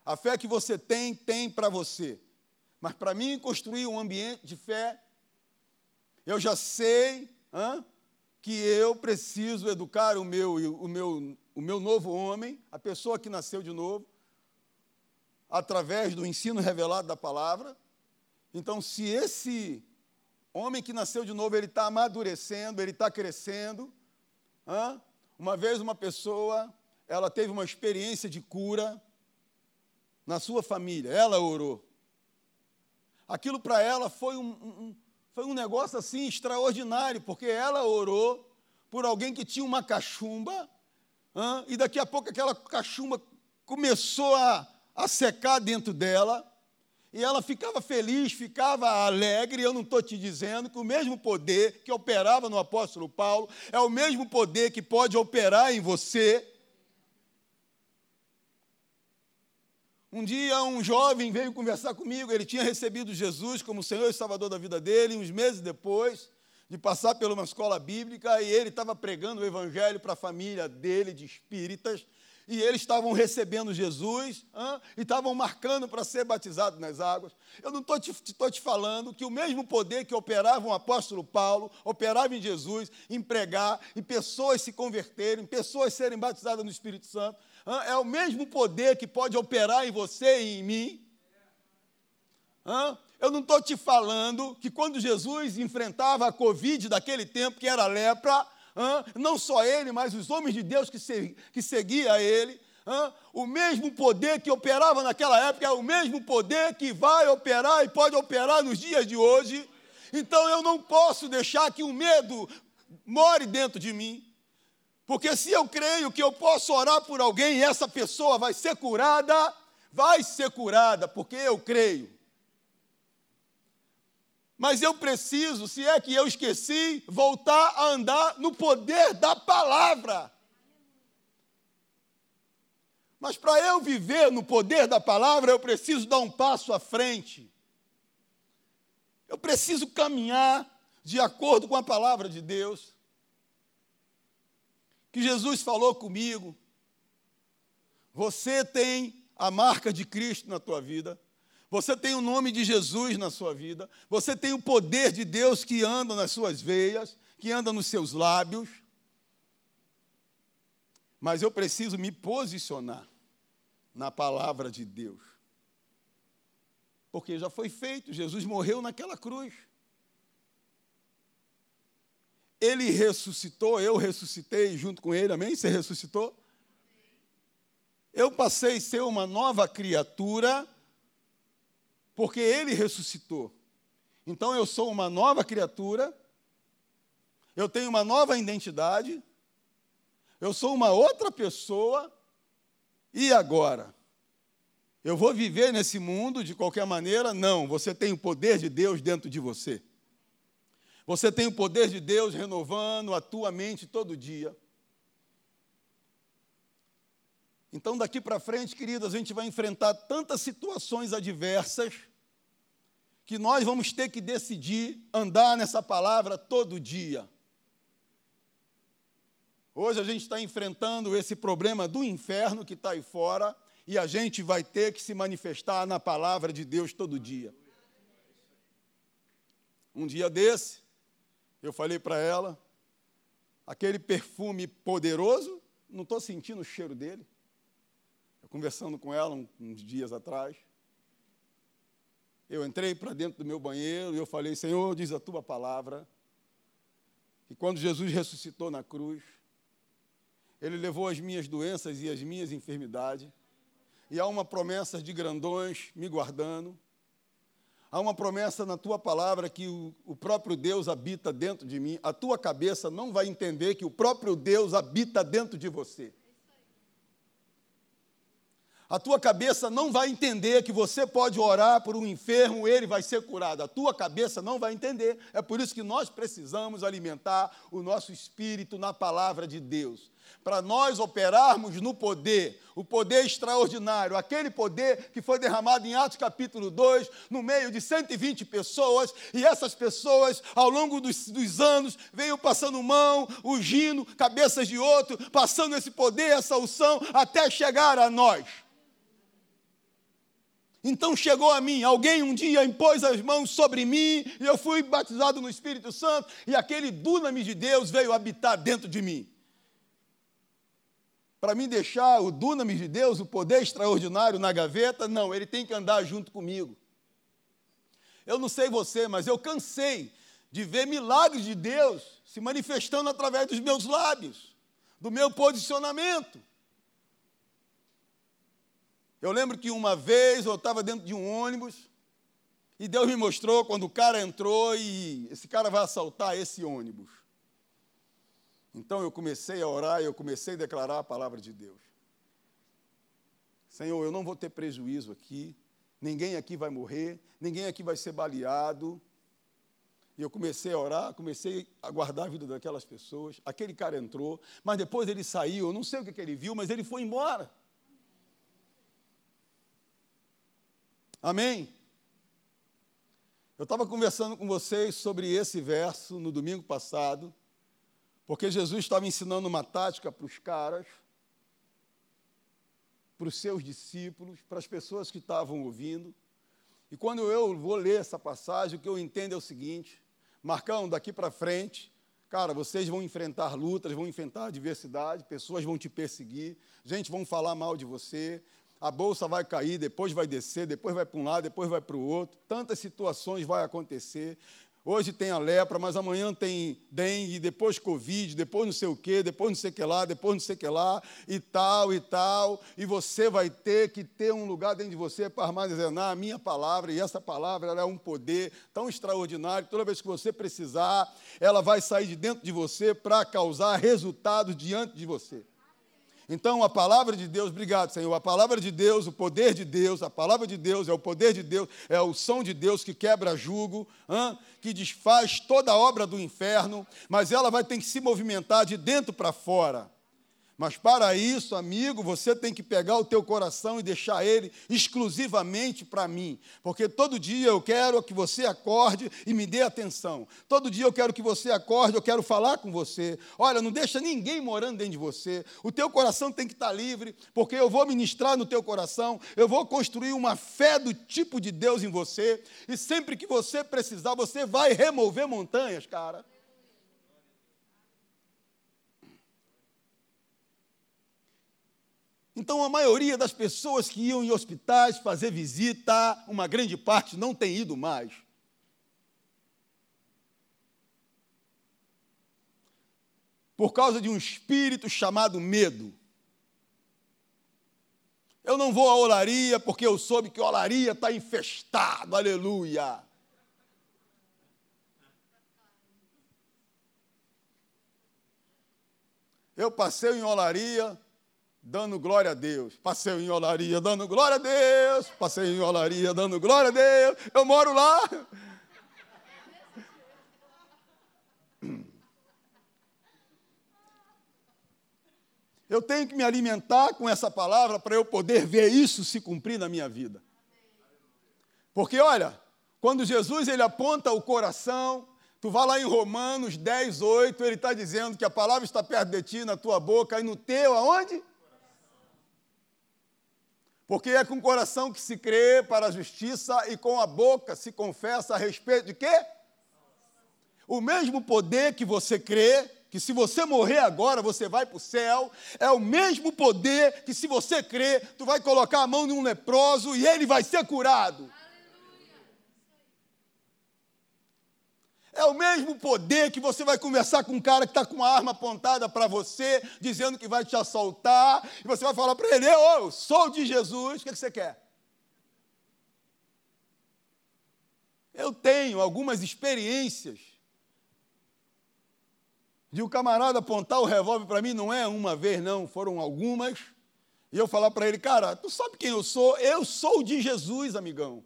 [0.05, 2.21] A fé que você tem, tem para você.
[2.81, 5.01] Mas para mim construir um ambiente de fé,
[6.27, 7.33] eu já sei
[8.43, 13.29] que eu preciso educar o meu, o meu o meu novo homem, a pessoa que
[13.29, 14.07] nasceu de novo,
[15.49, 17.77] através do ensino revelado da palavra.
[18.55, 19.85] Então, se esse
[20.55, 23.93] homem que nasceu de novo, ele está amadurecendo, ele está crescendo.
[25.39, 26.73] Uma vez uma pessoa,
[27.07, 28.99] ela teve uma experiência de cura,
[30.27, 31.11] na sua família.
[31.11, 31.85] Ela orou.
[33.29, 34.97] Aquilo para ela foi um,
[35.35, 38.47] foi um negócio assim extraordinário, porque ela orou
[38.91, 40.69] por alguém que tinha uma cachumba,
[41.35, 43.21] hein, e daqui a pouco aquela cachumba
[43.65, 46.47] começou a, a secar dentro dela,
[47.13, 49.63] e ela ficava feliz, ficava alegre.
[49.63, 53.81] Eu não estou te dizendo que o mesmo poder que operava no apóstolo Paulo é
[53.81, 56.47] o mesmo poder que pode operar em você.
[60.13, 62.33] Um dia, um jovem veio conversar comigo.
[62.33, 65.17] Ele tinha recebido Jesus como Senhor e Salvador da vida dele.
[65.17, 66.29] Uns meses depois
[66.69, 70.69] de passar por uma escola bíblica, e ele estava pregando o evangelho para a família
[70.69, 72.07] dele, de espíritas
[72.51, 77.33] e eles estavam recebendo Jesus hein, e estavam marcando para ser batizado nas águas.
[77.63, 81.71] Eu não estou te, te, falando que o mesmo poder que operava o apóstolo Paulo,
[81.85, 87.39] operava em Jesus, em pregar, e pessoas se converterem, pessoas serem batizadas no Espírito Santo,
[87.65, 91.07] hein, é o mesmo poder que pode operar em você e em mim.
[92.67, 92.99] Hein?
[93.21, 97.87] Eu não estou te falando que quando Jesus enfrentava a Covid daquele tempo, que era
[97.87, 98.45] lepra,
[99.15, 102.61] não só ele, mas os homens de Deus que, se, que seguiam ele,
[103.33, 107.89] o mesmo poder que operava naquela época é o mesmo poder que vai operar e
[107.89, 109.69] pode operar nos dias de hoje.
[110.13, 112.49] Então eu não posso deixar que o medo
[113.07, 114.25] more dentro de mim.
[115.07, 118.77] Porque se eu creio que eu posso orar por alguém e essa pessoa vai ser
[118.77, 119.55] curada,
[119.93, 122.09] vai ser curada, porque eu creio.
[124.61, 130.31] Mas eu preciso, se é que eu esqueci, voltar a andar no poder da palavra.
[133.19, 137.51] Mas para eu viver no poder da palavra, eu preciso dar um passo à frente.
[139.27, 140.71] Eu preciso caminhar
[141.03, 142.95] de acordo com a palavra de Deus.
[145.11, 146.55] Que Jesus falou comigo.
[148.13, 151.19] Você tem a marca de Cristo na tua vida.
[151.71, 153.89] Você tem o nome de Jesus na sua vida.
[154.09, 158.13] Você tem o poder de Deus que anda nas suas veias, que anda nos seus
[158.13, 158.69] lábios.
[161.21, 163.09] Mas eu preciso me posicionar
[163.95, 165.21] na palavra de Deus.
[167.13, 169.55] Porque já foi feito, Jesus morreu naquela cruz.
[172.61, 175.55] Ele ressuscitou, eu ressuscitei junto com ele, amém?
[175.55, 176.37] Você ressuscitou?
[178.13, 180.69] Eu passei a ser uma nova criatura
[182.21, 183.51] porque ele ressuscitou.
[184.27, 186.15] Então eu sou uma nova criatura,
[187.57, 189.23] eu tenho uma nova identidade,
[190.39, 192.13] eu sou uma outra pessoa,
[193.15, 193.95] e agora?
[195.03, 197.33] Eu vou viver nesse mundo de qualquer maneira?
[197.33, 199.83] Não, você tem o poder de Deus dentro de você.
[201.07, 204.55] Você tem o poder de Deus renovando a tua mente todo dia.
[207.73, 212.10] Então, daqui para frente, queridos, a gente vai enfrentar tantas situações adversas
[213.31, 217.31] que nós vamos ter que decidir andar nessa palavra todo dia.
[219.73, 224.05] Hoje a gente está enfrentando esse problema do inferno que está aí fora e a
[224.05, 227.55] gente vai ter que se manifestar na palavra de Deus todo dia.
[229.95, 230.81] Um dia desse,
[231.63, 232.61] eu falei para ela,
[233.65, 237.25] aquele perfume poderoso, não estou sentindo o cheiro dele.
[238.43, 240.57] Eu conversando com ela uns dias atrás.
[242.51, 246.05] Eu entrei para dentro do meu banheiro e eu falei: Senhor, diz a tua palavra.
[247.49, 249.23] E quando Jesus ressuscitou na cruz,
[250.61, 253.29] ele levou as minhas doenças e as minhas enfermidades.
[254.11, 256.77] E há uma promessa de grandões me guardando.
[257.89, 262.01] Há uma promessa na tua palavra que o, o, próprio Deus habita dentro de mim.
[262.03, 266.13] A tua cabeça não vai entender que o próprio Deus habita dentro de você.
[268.91, 273.05] A tua cabeça não vai entender que você pode orar por um enfermo, ele vai
[273.05, 273.63] ser curado.
[273.63, 275.17] A tua cabeça não vai entender.
[275.33, 280.11] É por isso que nós precisamos alimentar o nosso espírito na palavra de Deus.
[280.43, 286.17] Para nós operarmos no poder, o poder extraordinário, aquele poder que foi derramado em Atos
[286.17, 291.97] capítulo 2, no meio de 120 pessoas, e essas pessoas, ao longo dos, dos anos,
[292.13, 298.11] veio passando mão, ungindo cabeças de outro, passando esse poder, essa unção, até chegar a
[298.11, 298.45] nós.
[300.83, 304.83] Então chegou a mim, alguém um dia impôs as mãos sobre mim, e eu fui
[304.83, 309.29] batizado no Espírito Santo, e aquele dunamis de Deus veio habitar dentro de mim.
[311.39, 315.67] Para mim deixar o dunamis de Deus, o poder extraordinário na gaveta, não, ele tem
[315.67, 316.77] que andar junto comigo.
[318.27, 320.13] Eu não sei você, mas eu cansei
[320.51, 324.55] de ver milagres de Deus se manifestando através dos meus lábios,
[325.01, 326.41] do meu posicionamento.
[329.21, 331.91] Eu lembro que uma vez eu estava dentro de um ônibus
[332.79, 337.11] e Deus me mostrou quando o cara entrou e esse cara vai assaltar esse ônibus.
[338.75, 341.79] Então eu comecei a orar e eu comecei a declarar a palavra de Deus.
[343.69, 345.55] Senhor, eu não vou ter prejuízo aqui,
[346.01, 349.01] ninguém aqui vai morrer, ninguém aqui vai ser baleado.
[350.17, 353.41] E eu comecei a orar, comecei a guardar a vida daquelas pessoas.
[353.45, 356.55] Aquele cara entrou, mas depois ele saiu, eu não sei o que, que ele viu,
[356.55, 357.51] mas ele foi embora.
[361.23, 361.69] Amém?
[363.59, 367.35] Eu estava conversando com vocês sobre esse verso no domingo passado,
[368.27, 370.87] porque Jesus estava ensinando uma tática para os caras,
[373.19, 376.15] para os seus discípulos, para as pessoas que estavam ouvindo.
[376.91, 380.03] E quando eu vou ler essa passagem, o que eu entendo é o seguinte:
[380.43, 381.93] Marcão, daqui para frente,
[382.31, 387.55] cara, vocês vão enfrentar lutas, vão enfrentar adversidade, pessoas vão te perseguir, gente vão falar
[387.55, 388.43] mal de você,
[388.81, 391.97] a bolsa vai cair, depois vai descer, depois vai para um lado, depois vai para
[391.97, 392.39] o outro.
[392.49, 394.39] Tantas situações vai acontecer.
[394.83, 399.23] Hoje tem a lepra, mas amanhã tem dengue, depois Covid, depois não sei o quê,
[399.23, 402.01] depois não sei o que lá, depois não sei o que lá, e tal, e
[402.01, 402.63] tal.
[402.79, 406.39] E você vai ter que ter um lugar dentro de você para armazenar a minha
[406.39, 411.07] palavra, e essa palavra é um poder tão extraordinário, toda vez que você precisar,
[411.39, 415.45] ela vai sair de dentro de você para causar resultados diante de você.
[416.33, 418.15] Então, a palavra de Deus, obrigado, Senhor.
[418.15, 421.33] A palavra de Deus, o poder de Deus, a palavra de Deus é o poder
[421.33, 424.39] de Deus, é o som de Deus que quebra jugo, hein?
[424.61, 428.77] que desfaz toda a obra do inferno, mas ela vai ter que se movimentar de
[428.77, 429.91] dentro para fora.
[430.61, 435.87] Mas para isso, amigo, você tem que pegar o teu coração e deixar ele exclusivamente
[435.87, 436.39] para mim.
[436.63, 440.29] Porque todo dia eu quero que você acorde e me dê atenção.
[440.47, 443.19] Todo dia eu quero que você acorde, eu quero falar com você.
[443.39, 445.47] Olha, não deixa ninguém morando dentro de você.
[445.65, 449.49] O teu coração tem que estar livre, porque eu vou ministrar no teu coração, eu
[449.49, 454.15] vou construir uma fé do tipo de Deus em você, e sempre que você precisar,
[454.15, 456.23] você vai remover montanhas, cara.
[462.35, 467.35] Então, a maioria das pessoas que iam em hospitais fazer visita, uma grande parte não
[467.35, 468.13] tem ido mais.
[473.57, 475.93] Por causa de um espírito chamado medo.
[478.43, 483.03] Eu não vou à olaria porque eu soube que a olaria está infestado, aleluia.
[489.57, 490.99] Eu passei em olaria,
[491.63, 492.77] dando glória a Deus.
[492.77, 495.09] Passei em olaria, dando glória a Deus.
[495.19, 497.17] Passei em olaria, dando glória a Deus.
[497.35, 498.01] Eu moro lá.
[505.69, 509.57] Eu tenho que me alimentar com essa palavra para eu poder ver isso se cumprir
[509.57, 510.21] na minha vida.
[511.73, 512.37] Porque olha,
[512.81, 515.07] quando Jesus ele aponta o coração,
[515.41, 519.11] tu vai lá em Romanos 10, 8, ele está dizendo que a palavra está perto
[519.11, 521.23] de ti, na tua boca e no teu, aonde?
[523.91, 527.57] Porque é com o coração que se crê para a justiça e com a boca
[527.57, 529.27] se confessa a respeito de quê?
[530.69, 534.79] O mesmo poder que você crê, que se você morrer agora você vai para o
[534.79, 539.25] céu, é o mesmo poder que se você crê, tu vai colocar a mão num
[539.25, 541.29] leproso e ele vai ser curado.
[545.21, 548.09] É o mesmo poder que você vai conversar com um cara que está com uma
[548.09, 552.47] arma apontada para você, dizendo que vai te assaltar, e você vai falar para ele:
[552.47, 554.59] Eu sou de Jesus, o que, que você quer?
[558.15, 560.19] Eu tenho algumas experiências
[562.73, 566.59] de um camarada apontar o revólver para mim, não é uma vez, não, foram algumas,
[567.31, 569.37] e eu falar para ele: Cara, tu sabe quem eu sou?
[569.37, 571.23] Eu sou de Jesus, amigão.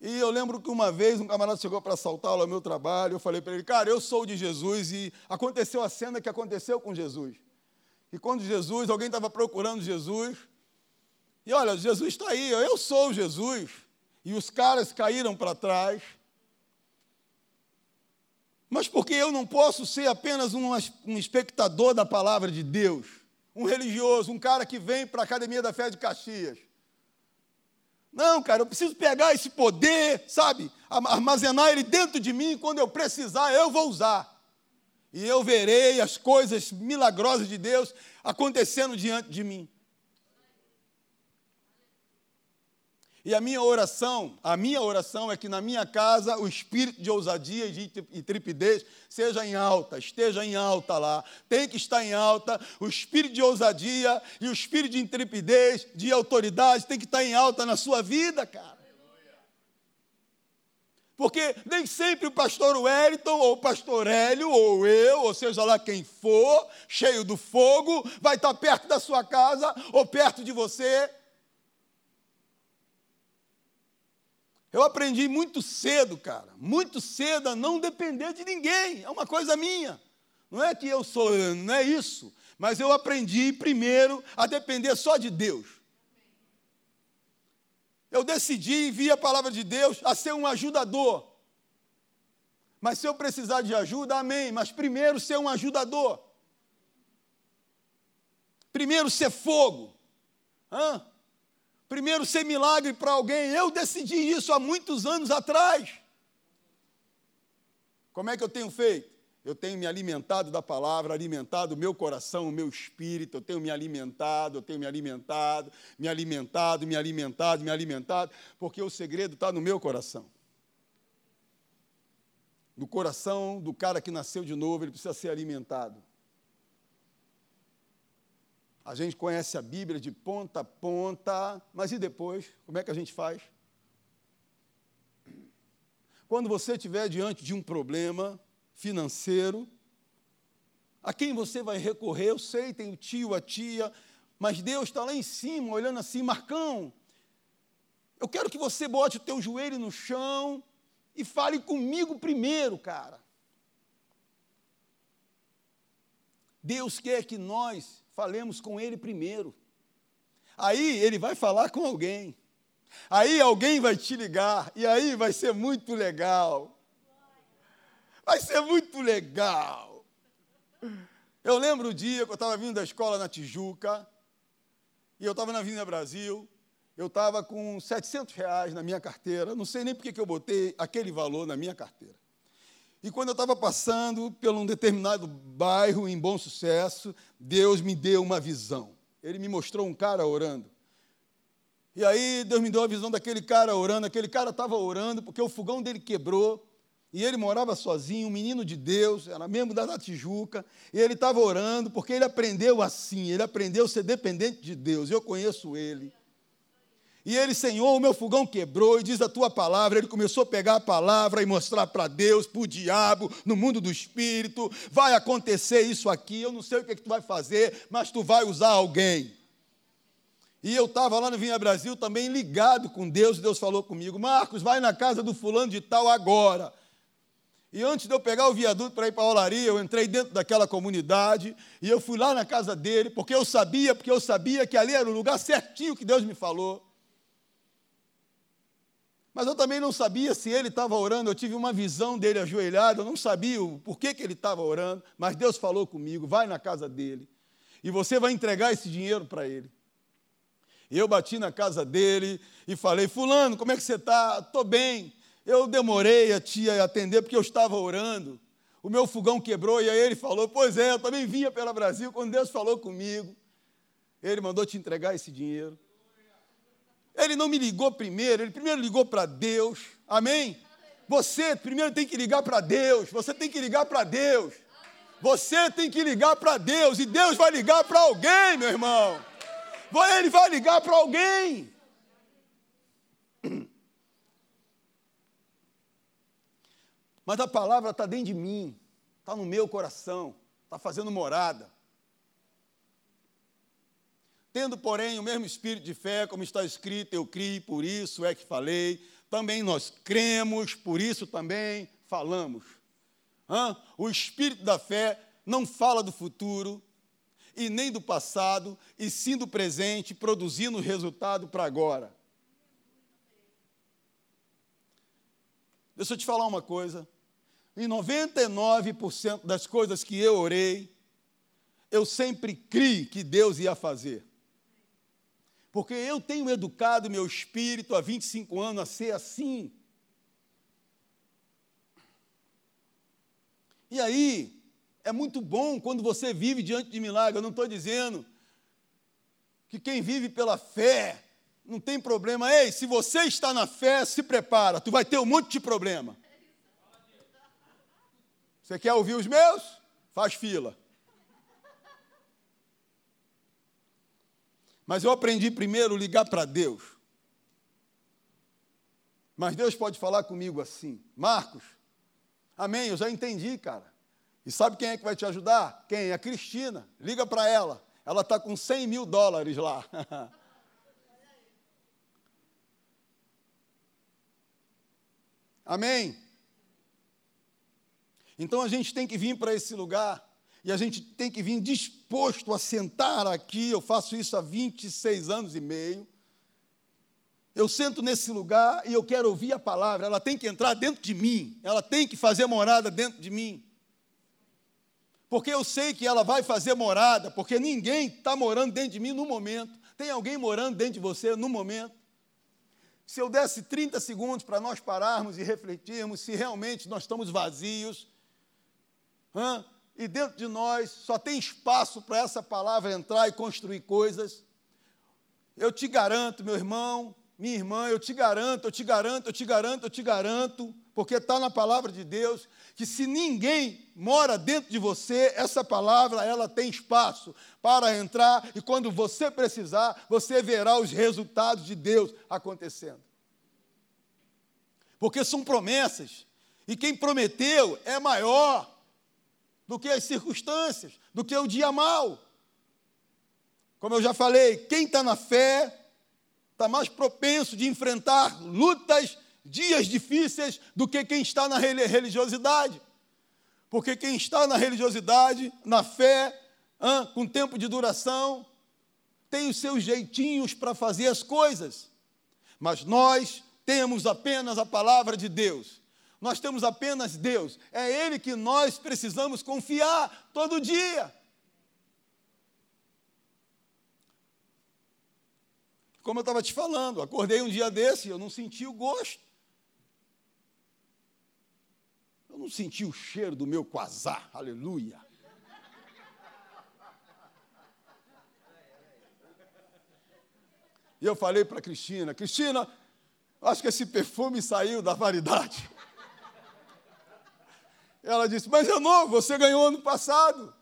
[0.00, 3.14] E eu lembro que uma vez um camarada chegou para assaltá-lo ao meu trabalho.
[3.14, 4.92] Eu falei para ele, cara, eu sou de Jesus.
[4.92, 7.36] E aconteceu a cena que aconteceu com Jesus.
[8.12, 10.36] E quando Jesus, alguém estava procurando Jesus.
[11.46, 13.70] E olha, Jesus está aí, eu sou Jesus.
[14.24, 16.02] E os caras caíram para trás.
[18.70, 20.72] Mas porque eu não posso ser apenas um,
[21.06, 23.06] um espectador da palavra de Deus,
[23.54, 26.58] um religioso, um cara que vem para a Academia da Fé de Caxias.
[28.14, 30.70] Não, cara, eu preciso pegar esse poder, sabe?
[30.88, 34.32] Armazenar ele dentro de mim, quando eu precisar, eu vou usar.
[35.12, 37.92] E eu verei as coisas milagrosas de Deus
[38.22, 39.68] acontecendo diante de mim.
[43.24, 47.10] E a minha oração, a minha oração é que na minha casa o espírito de
[47.10, 51.24] ousadia e de intrepidez seja em alta, esteja em alta lá.
[51.48, 52.60] Tem que estar em alta.
[52.78, 57.32] O espírito de ousadia e o espírito de intrepidez, de autoridade, tem que estar em
[57.32, 58.74] alta na sua vida, cara.
[61.16, 65.78] Porque nem sempre o pastor Wellington, ou o pastor Hélio, ou eu, ou seja lá
[65.78, 71.08] quem for, cheio do fogo, vai estar perto da sua casa ou perto de você
[74.74, 79.04] Eu aprendi muito cedo, cara, muito cedo a não depender de ninguém.
[79.04, 80.00] É uma coisa minha.
[80.50, 82.34] Não é que eu sou, não é isso.
[82.58, 85.64] Mas eu aprendi primeiro a depender só de Deus.
[88.10, 91.24] Eu decidi, vi a palavra de Deus, a ser um ajudador.
[92.80, 94.50] Mas se eu precisar de ajuda, amém.
[94.50, 96.18] Mas primeiro ser um ajudador.
[98.72, 99.96] Primeiro ser fogo.
[100.72, 101.00] Hã?
[101.94, 103.50] Primeiro ser milagre para alguém.
[103.50, 105.88] Eu decidi isso há muitos anos atrás.
[108.12, 109.08] Como é que eu tenho feito?
[109.44, 113.60] Eu tenho me alimentado da palavra, alimentado o meu coração, o meu espírito, eu tenho
[113.60, 119.34] me alimentado, eu tenho me alimentado, me alimentado, me alimentado, me alimentado, porque o segredo
[119.34, 120.26] está no meu coração.
[122.76, 126.02] No coração do cara que nasceu de novo, ele precisa ser alimentado.
[128.84, 132.52] A gente conhece a Bíblia de ponta a ponta, mas e depois?
[132.66, 133.40] Como é que a gente faz?
[136.28, 138.38] Quando você estiver diante de um problema
[138.74, 139.66] financeiro,
[141.02, 142.26] a quem você vai recorrer?
[142.26, 143.90] Eu sei, tem o tio, a tia,
[144.38, 146.92] mas Deus está lá em cima, olhando assim, Marcão,
[148.20, 150.62] eu quero que você bote o teu joelho no chão
[151.16, 153.18] e fale comigo primeiro, cara.
[156.62, 159.54] Deus quer que nós falemos com ele primeiro.
[160.56, 162.36] Aí ele vai falar com alguém.
[163.10, 164.70] Aí alguém vai te ligar.
[164.74, 166.78] E aí vai ser muito legal.
[168.24, 170.04] Vai ser muito legal.
[171.42, 174.06] Eu lembro o dia que eu estava vindo da escola na Tijuca.
[175.18, 176.48] E eu estava na Vinda Brasil.
[176.96, 179.54] Eu estava com 700 reais na minha carteira.
[179.54, 182.14] Não sei nem por que eu botei aquele valor na minha carteira.
[183.04, 188.22] E quando eu estava passando por um determinado bairro em bom sucesso, Deus me deu
[188.22, 188.92] uma visão.
[189.22, 190.70] Ele me mostrou um cara orando.
[191.94, 194.06] E aí Deus me deu a visão daquele cara orando.
[194.06, 196.66] Aquele cara estava orando porque o fogão dele quebrou.
[197.12, 201.38] E ele morava sozinho, um menino de Deus, era membro da Tijuca, e ele estava
[201.38, 205.10] orando porque ele aprendeu assim, ele aprendeu a ser dependente de Deus.
[205.10, 206.10] Eu conheço ele.
[207.24, 209.98] E ele, Senhor, o meu fogão quebrou, e diz a tua palavra.
[209.98, 213.80] Ele começou a pegar a palavra e mostrar para Deus, para o diabo, no mundo
[213.80, 216.42] do espírito: vai acontecer isso aqui.
[216.42, 219.32] Eu não sei o que, é que tu vai fazer, mas tu vai usar alguém.
[220.62, 224.18] E eu estava lá no Vinha Brasil também ligado com Deus, e Deus falou comigo:
[224.18, 226.72] Marcos, vai na casa do fulano de tal agora.
[227.72, 230.32] E antes de eu pegar o viaduto para ir para a olaria, eu entrei dentro
[230.32, 234.66] daquela comunidade e eu fui lá na casa dele, porque eu sabia, porque eu sabia
[234.66, 236.93] que ali era o lugar certinho que Deus me falou.
[239.34, 243.00] Mas eu também não sabia se ele estava orando, eu tive uma visão dele ajoelhado,
[243.00, 246.56] eu não sabia o porquê que ele estava orando, mas Deus falou comigo: vai na
[246.56, 247.28] casa dele,
[247.82, 249.68] e você vai entregar esse dinheiro para ele.
[250.88, 254.38] Eu bati na casa dele e falei: Fulano, como é que você está?
[254.38, 255.12] Estou bem.
[255.44, 258.40] Eu demorei a te atender porque eu estava orando.
[258.82, 262.12] O meu fogão quebrou e aí ele falou: Pois é, eu também vinha pela Brasil
[262.12, 263.34] quando Deus falou comigo.
[264.22, 265.76] Ele mandou te entregar esse dinheiro.
[267.14, 269.78] Ele não me ligou primeiro, ele primeiro ligou para Deus.
[270.08, 270.60] Amém?
[271.08, 273.10] Você primeiro tem que ligar para Deus.
[273.10, 274.54] Você tem que ligar para Deus.
[275.20, 279.18] Você tem que ligar para Deus e Deus vai ligar para alguém, meu irmão.
[280.18, 281.72] Ele vai ligar para alguém.
[287.24, 288.78] Mas a palavra está dentro de mim,
[289.20, 290.34] está no meu coração,
[290.64, 291.72] está fazendo morada.
[294.54, 298.36] Tendo, porém, o mesmo espírito de fé, como está escrito, eu criei, por isso é
[298.36, 299.04] que falei.
[299.28, 302.62] Também nós cremos, por isso também falamos.
[303.50, 303.76] Hã?
[303.98, 306.80] O espírito da fé não fala do futuro
[307.56, 312.14] e nem do passado, e sim do presente, produzindo resultado para agora.
[315.96, 317.08] Deixa eu te falar uma coisa.
[317.76, 320.96] Em 99% das coisas que eu orei,
[321.90, 324.24] eu sempre criei que Deus ia fazer
[325.74, 329.72] porque eu tenho educado meu espírito há 25 anos a ser assim.
[333.90, 334.62] E aí,
[335.02, 337.38] é muito bom quando você vive diante de milagre.
[337.38, 338.24] Eu não estou dizendo
[339.68, 341.20] que quem vive pela fé
[341.64, 342.54] Não tem problema.
[342.54, 344.80] Ei, se você está na fé, se prepara.
[344.80, 346.16] Tu vai ter um monte de problema.
[348.62, 349.62] Você quer ouvir os meus?
[350.14, 350.78] Faz fila.
[354.86, 356.82] Mas eu aprendi primeiro ligar para Deus.
[359.36, 361.64] Mas Deus pode falar comigo assim: Marcos,
[362.56, 363.92] amém, eu já entendi, cara.
[364.44, 365.86] E sabe quem é que vai te ajudar?
[365.88, 366.12] Quem?
[366.12, 366.86] A Cristina.
[367.00, 367.82] Liga para ela.
[368.04, 369.82] Ela está com 100 mil dólares lá.
[375.64, 376.14] Amém?
[378.38, 380.22] Então a gente tem que vir para esse lugar
[380.64, 383.70] e a gente tem que vir disposto a sentar aqui.
[383.70, 386.08] Eu faço isso há 26 anos e meio.
[387.54, 390.06] Eu sento nesse lugar e eu quero ouvir a palavra.
[390.06, 393.62] Ela tem que entrar dentro de mim, ela tem que fazer morada dentro de mim.
[395.28, 399.12] Porque eu sei que ela vai fazer morada, porque ninguém está morando dentro de mim
[399.12, 399.72] no momento.
[399.96, 401.94] Tem alguém morando dentro de você no momento?
[403.06, 408.08] Se eu desse 30 segundos para nós pararmos e refletirmos se realmente nós estamos vazios?
[409.96, 414.42] E dentro de nós só tem espaço para essa palavra entrar e construir coisas,
[415.56, 419.44] eu te garanto, meu irmão, minha irmã, eu te garanto, eu te garanto, eu te
[419.44, 424.70] garanto, eu te garanto, porque está na palavra de Deus, que se ninguém mora dentro
[424.70, 430.78] de você, essa palavra ela tem espaço para entrar e quando você precisar, você verá
[430.78, 433.02] os resultados de Deus acontecendo.
[434.98, 436.26] Porque são promessas,
[436.66, 438.73] e quem prometeu é maior
[439.66, 442.18] do que as circunstâncias, do que o dia mal.
[443.80, 445.80] Como eu já falei, quem está na fé
[446.52, 452.80] está mais propenso de enfrentar lutas, dias difíceis, do que quem está na religiosidade.
[453.68, 456.38] Porque quem está na religiosidade, na fé,
[457.12, 458.46] com tempo de duração,
[459.28, 461.90] tem os seus jeitinhos para fazer as coisas.
[462.60, 465.82] Mas nós temos apenas a palavra de Deus.
[466.24, 467.58] Nós temos apenas Deus.
[467.70, 471.14] É Ele que nós precisamos confiar todo dia.
[476.02, 479.20] Como eu estava te falando, acordei um dia desse, eu não senti o gosto.
[482.30, 484.98] Eu não senti o cheiro do meu quasar, aleluia.
[491.02, 492.66] E eu falei para Cristina, Cristina,
[493.42, 495.73] acho que esse perfume saiu da variedade.
[498.04, 500.54] Ela disse, mas é novo, você ganhou ano passado.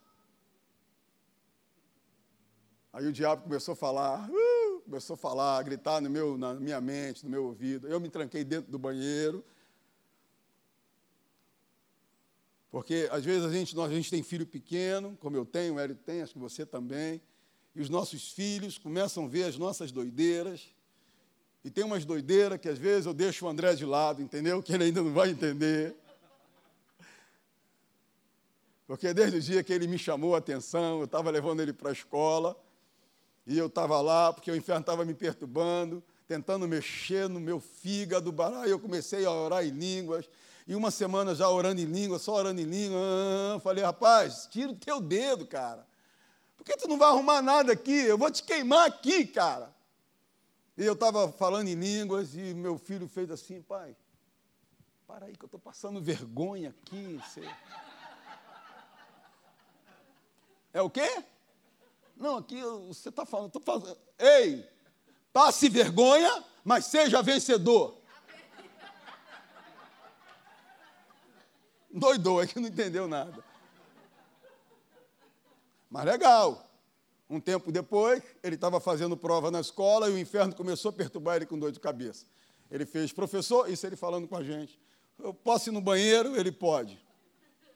[2.93, 6.55] Aí o diabo começou a falar, uh, começou a falar, a gritar no meu, na
[6.55, 7.88] minha mente, no meu ouvido.
[7.88, 9.45] Eu me tranquei dentro do banheiro,
[12.72, 15.78] Porque às vezes a gente, nós, a gente tem filho pequeno, como eu tenho, o
[15.78, 17.20] Hélio tem, acho que você também,
[17.74, 20.74] e os nossos filhos começam a ver as nossas doideiras.
[21.62, 24.62] E tem umas doideiras que às vezes eu deixo o André de lado, entendeu?
[24.62, 25.95] Que ele ainda não vai entender.
[28.86, 31.90] Porque desde o dia que ele me chamou a atenção, eu estava levando ele para
[31.90, 32.56] a escola,
[33.46, 38.34] e eu estava lá, porque o inferno estava me perturbando, tentando mexer no meu fígado,
[38.66, 40.28] e eu comecei a orar em línguas,
[40.66, 42.98] e uma semana já orando em língua, só orando em língua.
[43.56, 45.86] Ah, falei, rapaz, tira o teu dedo, cara.
[46.56, 47.92] Por que tu não vai arrumar nada aqui?
[47.92, 49.74] Eu vou te queimar aqui, cara.
[50.76, 53.96] E eu estava falando em línguas e meu filho fez assim, pai,
[55.06, 57.20] para aí que eu estou passando vergonha aqui.
[60.72, 61.22] É o quê?
[62.16, 63.98] Não, aqui você está falando, estou falando.
[64.18, 64.68] Ei,
[65.32, 67.98] passe vergonha, mas seja vencedor.
[71.90, 73.44] Doidou, é que não entendeu nada.
[75.90, 76.66] Mas legal.
[77.28, 81.36] Um tempo depois, ele estava fazendo prova na escola e o inferno começou a perturbar
[81.36, 82.26] ele com dor de cabeça.
[82.70, 84.80] Ele fez, professor, isso ele falando com a gente.
[85.18, 86.34] Eu posso ir no banheiro?
[86.36, 86.98] Ele pode.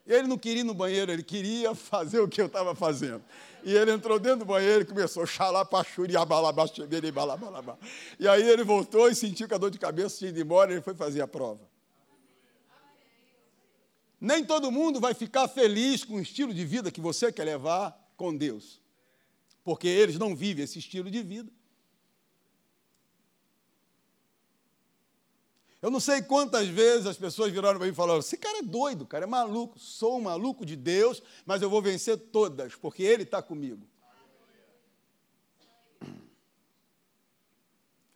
[0.07, 3.23] Ele não queria ir no banheiro, ele queria fazer o que eu estava fazendo.
[3.65, 6.65] E ele entrou dentro do banheiro e começou a xalá, pachuri, abalabá,
[8.19, 10.75] E aí ele voltou e sentiu que a dor de cabeça tinha ido embora e
[10.75, 11.61] ele foi fazer a prova.
[14.21, 17.97] Nem todo mundo vai ficar feliz com o estilo de vida que você quer levar
[18.17, 18.81] com Deus,
[19.65, 21.51] porque eles não vivem esse estilo de vida.
[25.87, 28.63] Eu não sei quantas vezes as pessoas viraram para mim e falaram: esse cara é
[28.63, 29.79] doido, cara, é maluco.
[29.79, 33.87] Sou um maluco de Deus, mas eu vou vencer todas, porque Ele está comigo.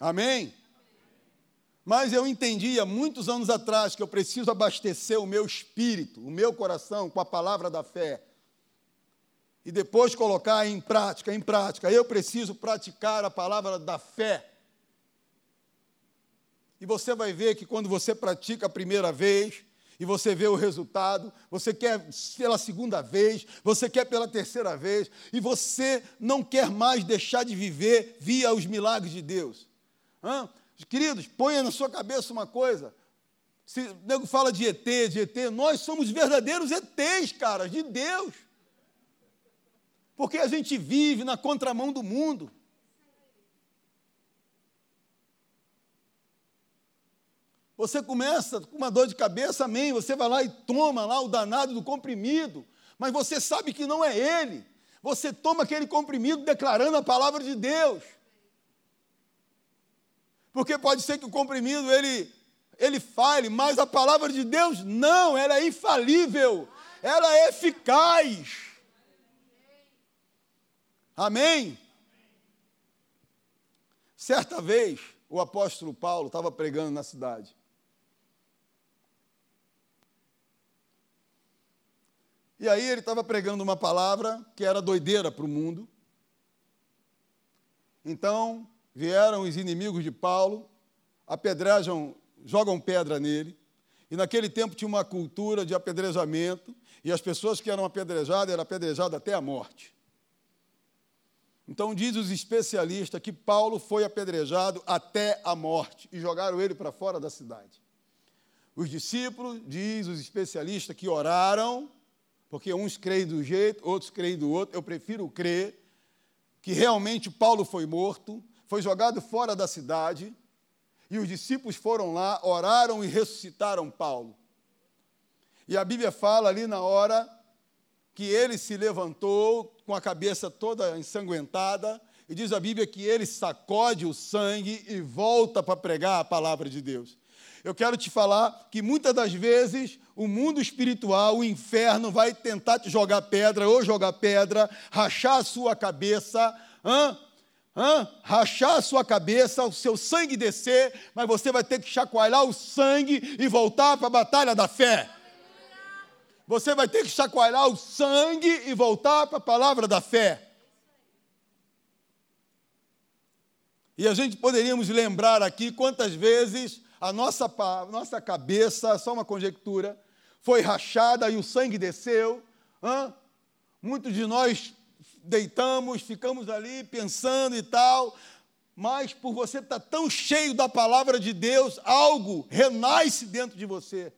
[0.01, 0.53] Amém?
[1.85, 6.53] Mas eu entendia muitos anos atrás que eu preciso abastecer o meu espírito, o meu
[6.53, 8.21] coração com a palavra da fé.
[9.64, 11.89] E depois colocar em prática, em prática.
[11.89, 14.50] Eu preciso praticar a palavra da fé.
[16.81, 19.64] E você vai ver que quando você pratica a primeira vez,
[20.01, 22.09] e você vê o resultado, você quer
[22.39, 27.55] pela segunda vez, você quer pela terceira vez, e você não quer mais deixar de
[27.55, 29.68] viver via os milagres de Deus.
[30.24, 30.49] Hã?
[30.89, 32.95] Queridos, ponha na sua cabeça uma coisa.
[33.66, 38.33] Se o nego fala de ET, de ET, nós somos verdadeiros ETs, cara, de Deus.
[40.16, 42.51] Porque a gente vive na contramão do mundo.
[47.81, 49.91] Você começa com uma dor de cabeça, amém.
[49.91, 52.62] Você vai lá e toma lá o danado do comprimido,
[52.99, 54.66] mas você sabe que não é ele.
[55.03, 58.03] Você toma aquele comprimido declarando a palavra de Deus.
[60.53, 62.31] Porque pode ser que o comprimido ele
[62.78, 66.68] ele fale, mas a palavra de Deus não, ela é infalível.
[67.03, 68.59] Ela é eficaz.
[71.16, 71.78] Amém.
[74.14, 75.01] Certa vez,
[75.31, 77.59] o apóstolo Paulo estava pregando na cidade.
[82.61, 85.89] E aí ele estava pregando uma palavra que era doideira para o mundo.
[88.05, 90.69] Então vieram os inimigos de Paulo,
[91.27, 93.59] apedrejam, jogam pedra nele.
[94.11, 98.63] E naquele tempo tinha uma cultura de apedrejamento, e as pessoas que eram apedrejadas eram
[98.63, 99.95] apedrejadas até a morte.
[101.67, 106.93] Então diz os especialistas que Paulo foi apedrejado até a morte e jogaram ele para
[106.93, 107.81] fora da cidade.
[108.77, 111.91] Os discípulos, diz os especialistas, que oraram
[112.51, 114.77] porque uns creem do jeito, outros creem do outro.
[114.77, 115.81] Eu prefiro crer
[116.61, 120.35] que realmente Paulo foi morto, foi jogado fora da cidade,
[121.09, 124.37] e os discípulos foram lá, oraram e ressuscitaram Paulo.
[125.67, 127.29] E a Bíblia fala ali na hora
[128.15, 133.27] que ele se levantou com a cabeça toda ensanguentada, e diz a Bíblia que ele
[133.27, 137.19] sacode o sangue e volta para pregar a palavra de Deus.
[137.63, 142.79] Eu quero te falar que muitas das vezes o mundo espiritual, o inferno, vai tentar
[142.79, 146.55] te jogar pedra ou jogar pedra, rachar a sua cabeça,
[146.85, 147.16] hã?
[147.75, 148.07] Hã?
[148.23, 152.53] rachar a sua cabeça, o seu sangue descer, mas você vai ter que chacoalhar o
[152.53, 155.09] sangue e voltar para a batalha da fé.
[156.47, 160.51] Você vai ter que chacoalhar o sangue e voltar para a palavra da fé.
[163.97, 169.25] E a gente poderíamos lembrar aqui quantas vezes a nossa, a nossa cabeça, só uma
[169.25, 169.99] conjectura,
[170.41, 172.43] foi rachada e o sangue desceu.
[172.82, 173.12] Hã?
[173.82, 174.74] Muitos de nós
[175.22, 178.16] deitamos, ficamos ali pensando e tal,
[178.74, 184.12] mas por você estar tão cheio da palavra de Deus, algo renasce dentro de você.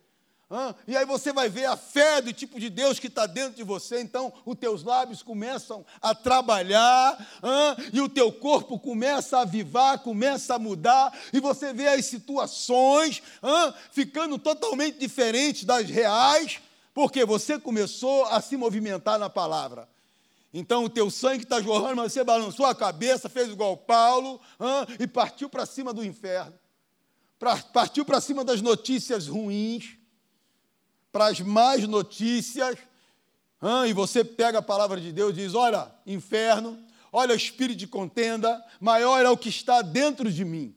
[0.87, 3.63] E aí você vai ver a fé do tipo de Deus que está dentro de
[3.63, 4.01] você.
[4.01, 7.17] Então, os teus lábios começam a trabalhar,
[7.93, 13.23] e o teu corpo começa a avivar, começa a mudar, e você vê as situações
[13.91, 16.61] ficando totalmente diferentes das reais,
[16.93, 19.89] porque você começou a se movimentar na palavra.
[20.53, 24.39] Então o teu sangue está jorrando, mas você balançou a cabeça, fez igual Paulo,
[25.01, 26.53] e partiu para cima do inferno.
[27.73, 30.02] partiu para cima das notícias ruins
[31.13, 32.79] para as más notícias,
[33.87, 36.83] e você pega a palavra de Deus e diz: Olha, inferno,
[37.13, 40.75] olha o espírito de contenda, maior é o que está dentro de mim.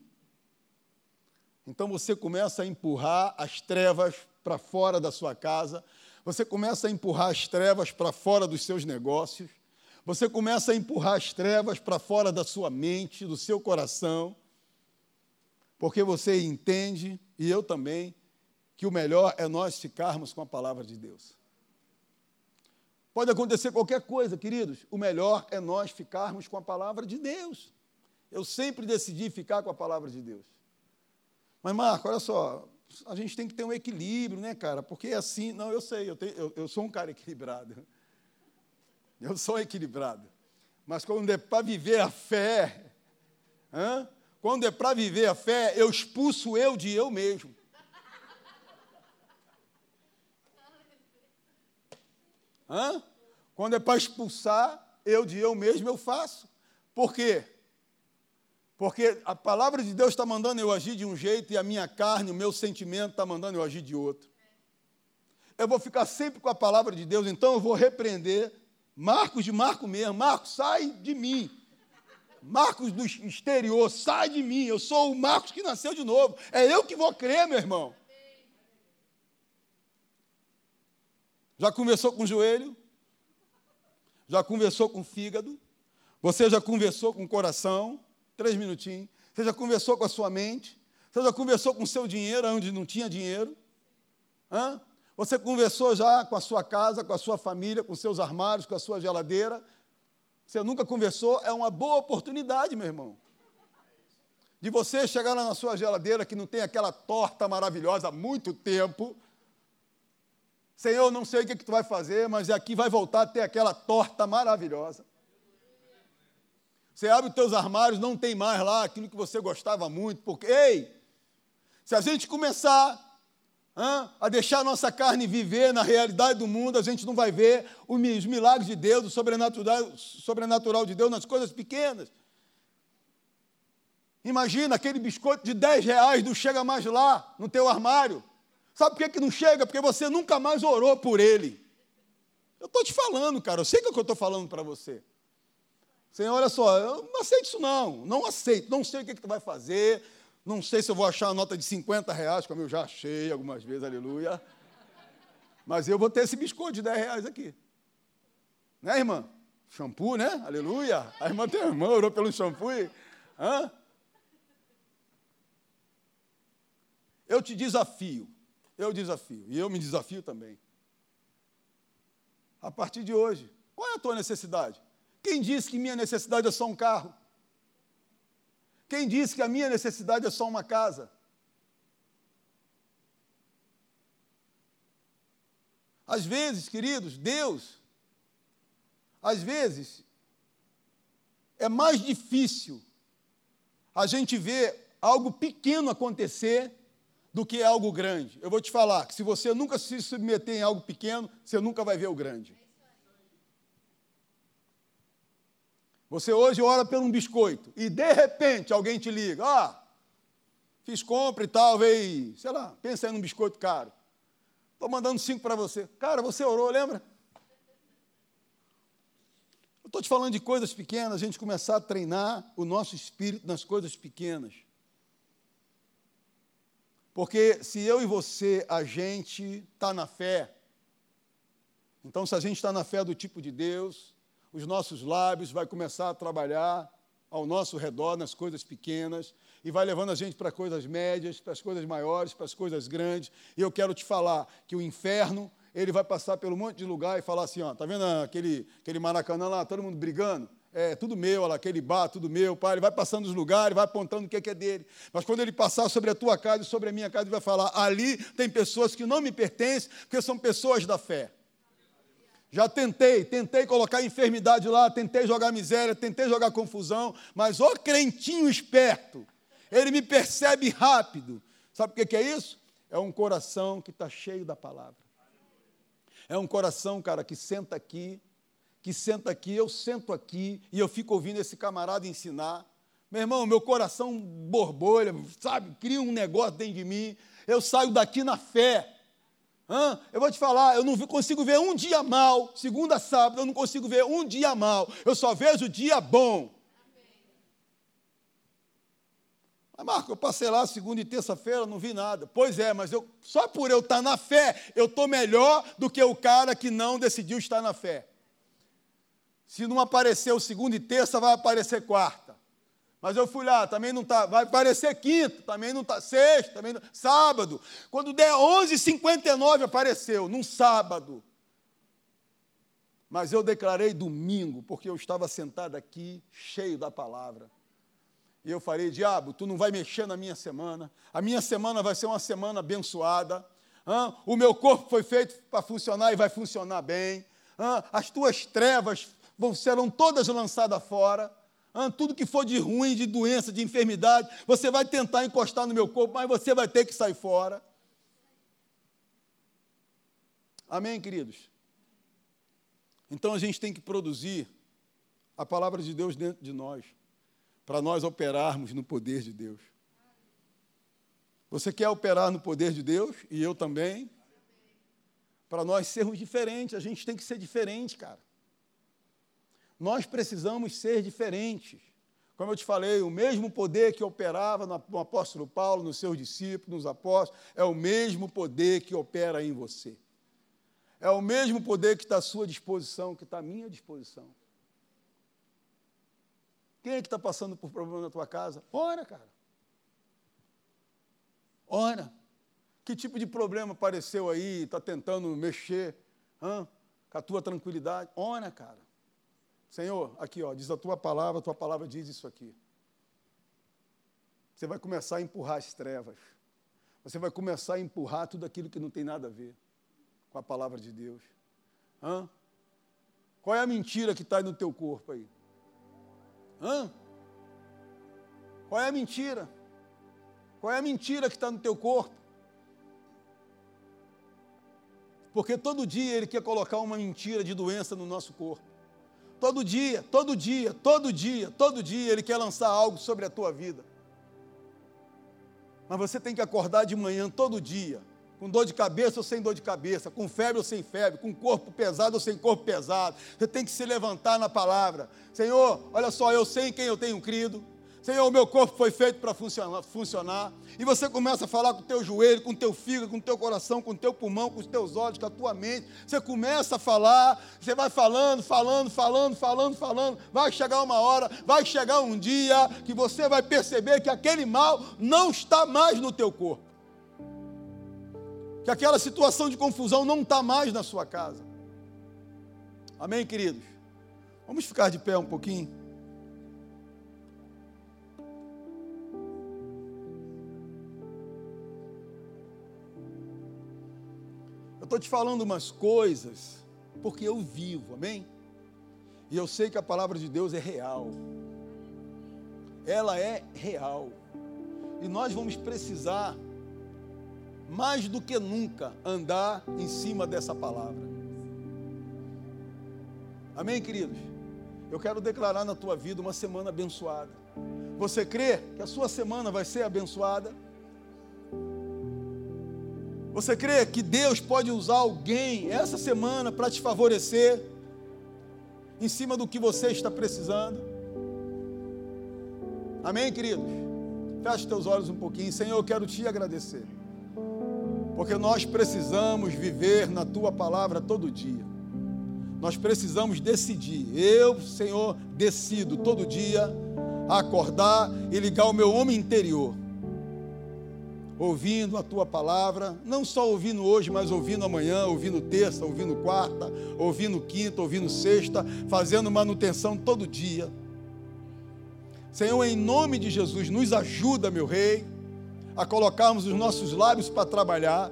[1.66, 4.14] Então você começa a empurrar as trevas
[4.44, 5.82] para fora da sua casa,
[6.24, 9.50] você começa a empurrar as trevas para fora dos seus negócios,
[10.04, 14.36] você começa a empurrar as trevas para fora da sua mente, do seu coração,
[15.76, 18.14] porque você entende, e eu também,
[18.76, 21.36] que o melhor é nós ficarmos com a palavra de Deus.
[23.14, 27.72] Pode acontecer qualquer coisa, queridos, o melhor é nós ficarmos com a palavra de Deus.
[28.30, 30.44] Eu sempre decidi ficar com a palavra de Deus.
[31.62, 32.68] Mas, Marco, olha só,
[33.06, 34.82] a gente tem que ter um equilíbrio, né, cara?
[34.82, 37.86] Porque é assim, não, eu sei, eu, tenho, eu, eu sou um cara equilibrado.
[39.18, 40.28] Eu sou equilibrado.
[40.86, 42.92] Mas quando é para viver a fé,
[44.42, 47.55] quando é para viver a fé, eu expulso eu de eu mesmo.
[52.68, 53.02] Hã?
[53.54, 56.48] Quando é para expulsar, eu de eu mesmo eu faço.
[56.94, 57.44] Por quê?
[58.76, 61.88] Porque a palavra de Deus está mandando eu agir de um jeito e a minha
[61.88, 64.28] carne, o meu sentimento está mandando eu agir de outro.
[65.56, 68.52] Eu vou ficar sempre com a palavra de Deus, então eu vou repreender
[68.94, 70.14] Marcos de Marco mesmo.
[70.14, 71.50] Marcos, sai de mim.
[72.42, 74.64] Marcos do exterior, sai de mim.
[74.64, 76.36] Eu sou o Marcos que nasceu de novo.
[76.52, 77.94] É eu que vou crer, meu irmão.
[81.58, 82.76] Já conversou com o joelho?
[84.28, 85.58] Já conversou com o fígado?
[86.20, 88.00] Você já conversou com o coração?
[88.36, 89.08] Três minutinhos.
[89.32, 90.80] Você já conversou com a sua mente?
[91.10, 93.56] Você já conversou com o seu dinheiro onde não tinha dinheiro?
[94.50, 94.80] Hã?
[95.16, 98.74] Você conversou já com a sua casa, com a sua família, com seus armários, com
[98.74, 99.64] a sua geladeira?
[100.46, 101.40] Você nunca conversou?
[101.42, 103.16] É uma boa oportunidade, meu irmão.
[104.60, 108.52] De você chegar lá na sua geladeira que não tem aquela torta maravilhosa há muito
[108.52, 109.16] tempo.
[110.76, 113.40] Senhor, não sei o que, que tu vai fazer, mas aqui vai voltar a ter
[113.40, 115.06] aquela torta maravilhosa.
[116.94, 120.46] Você abre os teus armários, não tem mais lá aquilo que você gostava muito, porque,
[120.46, 120.94] ei,
[121.84, 122.92] se a gente começar
[123.76, 127.32] hein, a deixar a nossa carne viver na realidade do mundo, a gente não vai
[127.32, 132.12] ver os milagres de Deus, o sobrenatural, sobrenatural de Deus nas coisas pequenas.
[134.24, 138.22] Imagina aquele biscoito de 10 reais não chega mais lá no teu armário.
[138.76, 139.64] Sabe por que, que não chega?
[139.64, 141.58] Porque você nunca mais orou por ele.
[142.60, 145.02] Eu estou te falando, cara, eu sei é o que eu estou falando para você.
[146.12, 149.20] Senhor, olha só, eu não aceito isso não, não aceito, não sei o que, que
[149.22, 150.02] tu vai fazer,
[150.44, 153.32] não sei se eu vou achar uma nota de 50 reais, como eu já achei
[153.32, 154.40] algumas vezes, aleluia.
[155.64, 157.54] Mas eu vou ter esse biscoito de 10 reais aqui.
[158.82, 159.26] Né, irmã?
[159.70, 160.42] Shampoo, né?
[160.44, 161.10] Aleluia.
[161.18, 162.70] A irmã tem a irmã, orou pelo shampoo.
[162.72, 162.90] E...
[163.38, 163.70] Hã?
[167.26, 168.28] Eu te desafio,
[168.76, 170.58] eu desafio, e eu me desafio também.
[172.60, 174.80] A partir de hoje, qual é a tua necessidade?
[175.22, 177.14] Quem disse que minha necessidade é só um carro?
[178.88, 181.10] Quem disse que a minha necessidade é só uma casa?
[186.06, 187.80] Às vezes, queridos, Deus,
[189.20, 190.04] às vezes,
[191.58, 192.80] é mais difícil
[193.92, 196.72] a gente ver algo pequeno acontecer
[197.36, 198.38] do que algo grande.
[198.40, 201.84] Eu vou te falar que se você nunca se submeter em algo pequeno, você nunca
[201.84, 202.56] vai ver o grande.
[206.08, 209.84] Você hoje ora por um biscoito e de repente alguém te liga, ah,
[210.82, 213.92] fiz compra e tal, veio, sei lá, pensa em um biscoito caro.
[214.72, 215.86] Estou mandando cinco para você.
[215.98, 217.02] Cara, você orou, lembra?
[219.84, 223.46] Eu estou te falando de coisas pequenas, a gente começar a treinar o nosso espírito
[223.46, 224.54] nas coisas pequenas.
[227.16, 230.52] Porque se eu e você, a gente está na fé,
[232.04, 234.14] então se a gente está na fé do tipo de Deus,
[234.52, 236.92] os nossos lábios, vai começar a trabalhar
[237.30, 241.54] ao nosso redor nas coisas pequenas e vai levando a gente para coisas médias, para
[241.54, 243.32] as coisas maiores, para as coisas grandes.
[243.56, 247.18] E eu quero te falar que o inferno, ele vai passar pelo monte de lugar
[247.18, 250.50] e falar assim, ó, tá vendo aquele, aquele Maracanã lá, todo mundo brigando?
[250.78, 252.74] É, tudo meu, olha lá, aquele bar, tudo meu, pai.
[252.74, 254.86] Ele vai passando os lugares, vai apontando o que é, que é dele.
[255.10, 257.40] Mas quando ele passar sobre a tua casa e sobre a minha casa, ele vai
[257.40, 261.30] falar: ali tem pessoas que não me pertencem, porque são pessoas da fé.
[262.50, 268.46] Já tentei, tentei colocar enfermidade lá, tentei jogar miséria, tentei jogar confusão, mas o crentinho
[268.46, 269.26] esperto,
[269.72, 271.42] ele me percebe rápido.
[271.72, 272.60] Sabe o que é isso?
[272.90, 274.94] É um coração que está cheio da palavra.
[276.28, 278.20] É um coração, cara, que senta aqui,
[278.86, 282.64] que senta aqui, eu sento aqui e eu fico ouvindo esse camarada ensinar.
[283.10, 285.74] Meu irmão, meu coração borbolha, sabe?
[285.80, 287.16] Cria um negócio dentro de mim.
[287.48, 288.88] Eu saio daqui na fé.
[289.68, 289.98] Hã?
[290.12, 293.52] Eu vou te falar, eu não consigo ver um dia mal, segunda sábado, eu não
[293.52, 296.54] consigo ver um dia mal, eu só vejo dia bom.
[299.76, 302.24] Mas, Marco, eu passei lá segunda e terça-feira, não vi nada.
[302.28, 306.00] Pois é, mas eu, só por eu estar na fé, eu estou melhor do que
[306.04, 308.06] o cara que não decidiu estar na fé.
[309.46, 312.36] Se não apareceu segunda e terça, vai aparecer quarta.
[313.00, 314.26] Mas eu fui lá, também não está.
[314.26, 316.00] Vai aparecer quinto, também não está.
[316.00, 316.80] Sexta, também não.
[316.92, 317.60] Sábado.
[317.90, 321.22] Quando der 11h59, apareceu, num sábado.
[323.08, 327.48] Mas eu declarei domingo, porque eu estava sentado aqui, cheio da palavra.
[328.44, 330.90] E eu falei, diabo, tu não vai mexer na minha semana.
[331.12, 333.46] A minha semana vai ser uma semana abençoada.
[334.24, 337.24] O meu corpo foi feito para funcionar e vai funcionar bem.
[337.92, 339.08] As tuas trevas
[339.54, 341.32] serão todas lançadas fora
[341.78, 345.74] ah, tudo que for de ruim, de doença, de enfermidade, você vai tentar encostar no
[345.74, 347.62] meu corpo, mas você vai ter que sair fora.
[350.66, 351.50] Amém, queridos?
[353.10, 354.48] Então a gente tem que produzir
[355.36, 356.82] a palavra de Deus dentro de nós,
[357.66, 359.60] para nós operarmos no poder de Deus.
[361.50, 363.14] Você quer operar no poder de Deus?
[363.30, 364.10] E eu também.
[365.46, 368.18] Para nós sermos diferentes, a gente tem que ser diferente, cara.
[369.78, 371.80] Nós precisamos ser diferentes.
[372.36, 376.84] Como eu te falei, o mesmo poder que operava no apóstolo Paulo, nos seus discípulos,
[376.84, 379.96] nos apóstolos, é o mesmo poder que opera em você.
[381.00, 384.28] É o mesmo poder que está à sua disposição, que está à minha disposição.
[386.82, 388.62] Quem é que está passando por problema na tua casa?
[388.72, 389.28] Ora, cara.
[391.66, 392.12] Ora,
[392.84, 394.62] que tipo de problema apareceu aí?
[394.62, 395.96] Está tentando mexer
[396.38, 398.10] com a tua tranquilidade?
[398.14, 398.85] Ora, cara.
[399.70, 402.54] Senhor, aqui, ó, diz a tua palavra, a tua palavra diz isso aqui.
[404.54, 406.18] Você vai começar a empurrar as trevas.
[407.04, 409.54] Você vai começar a empurrar tudo aquilo que não tem nada a ver
[410.30, 411.22] com a palavra de Deus.
[412.02, 412.28] Hã?
[413.42, 415.28] Qual é a mentira que está no teu corpo aí?
[416.60, 416.90] Hã?
[418.68, 419.48] Qual é a mentira?
[420.60, 422.14] Qual é a mentira que está no teu corpo?
[425.32, 428.64] Porque todo dia ele quer colocar uma mentira de doença no nosso corpo.
[429.38, 433.52] Todo dia, todo dia, todo dia, todo dia ele quer lançar algo sobre a tua
[433.52, 433.84] vida.
[435.88, 438.00] Mas você tem que acordar de manhã todo dia,
[438.40, 441.34] com dor de cabeça ou sem dor de cabeça, com febre ou sem febre, com
[441.34, 443.16] corpo pesado ou sem corpo pesado.
[443.38, 445.08] Você tem que se levantar na palavra.
[445.32, 447.62] Senhor, olha só, eu sei em quem eu tenho crido.
[448.06, 450.52] Senhor, meu corpo foi feito para funcionar, funcionar.
[450.78, 453.20] E você começa a falar com o teu joelho, com o teu fígado, com o
[453.20, 455.88] teu coração, com o teu pulmão, com os teus olhos, com a tua mente.
[456.06, 460.18] Você começa a falar, você vai falando, falando, falando, falando, falando.
[460.32, 464.80] Vai chegar uma hora, vai chegar um dia que você vai perceber que aquele mal
[465.00, 466.62] não está mais no teu corpo.
[468.64, 471.44] Que aquela situação de confusão não está mais na sua casa.
[473.00, 473.64] Amém, queridos?
[474.46, 475.75] Vamos ficar de pé um pouquinho.
[484.86, 486.64] Estou te falando umas coisas
[487.02, 488.26] porque eu vivo, amém?
[489.30, 491.10] E eu sei que a palavra de Deus é real.
[492.86, 494.08] Ela é real.
[495.02, 496.36] E nós vamos precisar,
[497.68, 501.06] mais do que nunca, andar em cima dessa palavra.
[503.56, 504.16] Amém, queridos?
[504.90, 507.30] Eu quero declarar na tua vida uma semana abençoada.
[507.98, 510.54] Você crê que a sua semana vai ser abençoada?
[513.36, 517.62] Você crê que Deus pode usar alguém essa semana para te favorecer
[518.98, 520.80] em cima do que você está precisando?
[523.04, 523.66] Amém, queridos?
[524.42, 525.52] Feche teus olhos um pouquinho.
[525.52, 526.82] Senhor, eu quero te agradecer.
[528.16, 531.62] Porque nós precisamos viver na tua palavra todo dia.
[532.58, 534.18] Nós precisamos decidir.
[534.18, 536.74] Eu, Senhor, decido todo dia
[537.28, 539.74] acordar e ligar o meu homem interior
[541.38, 546.72] ouvindo a tua palavra, não só ouvindo hoje, mas ouvindo amanhã, ouvindo terça, ouvindo quarta,
[546.98, 550.68] ouvindo quinta, ouvindo sexta, fazendo manutenção todo dia.
[552.32, 555.04] Senhor, em nome de Jesus, nos ajuda, meu Rei,
[555.76, 558.10] a colocarmos os nossos lábios para trabalhar.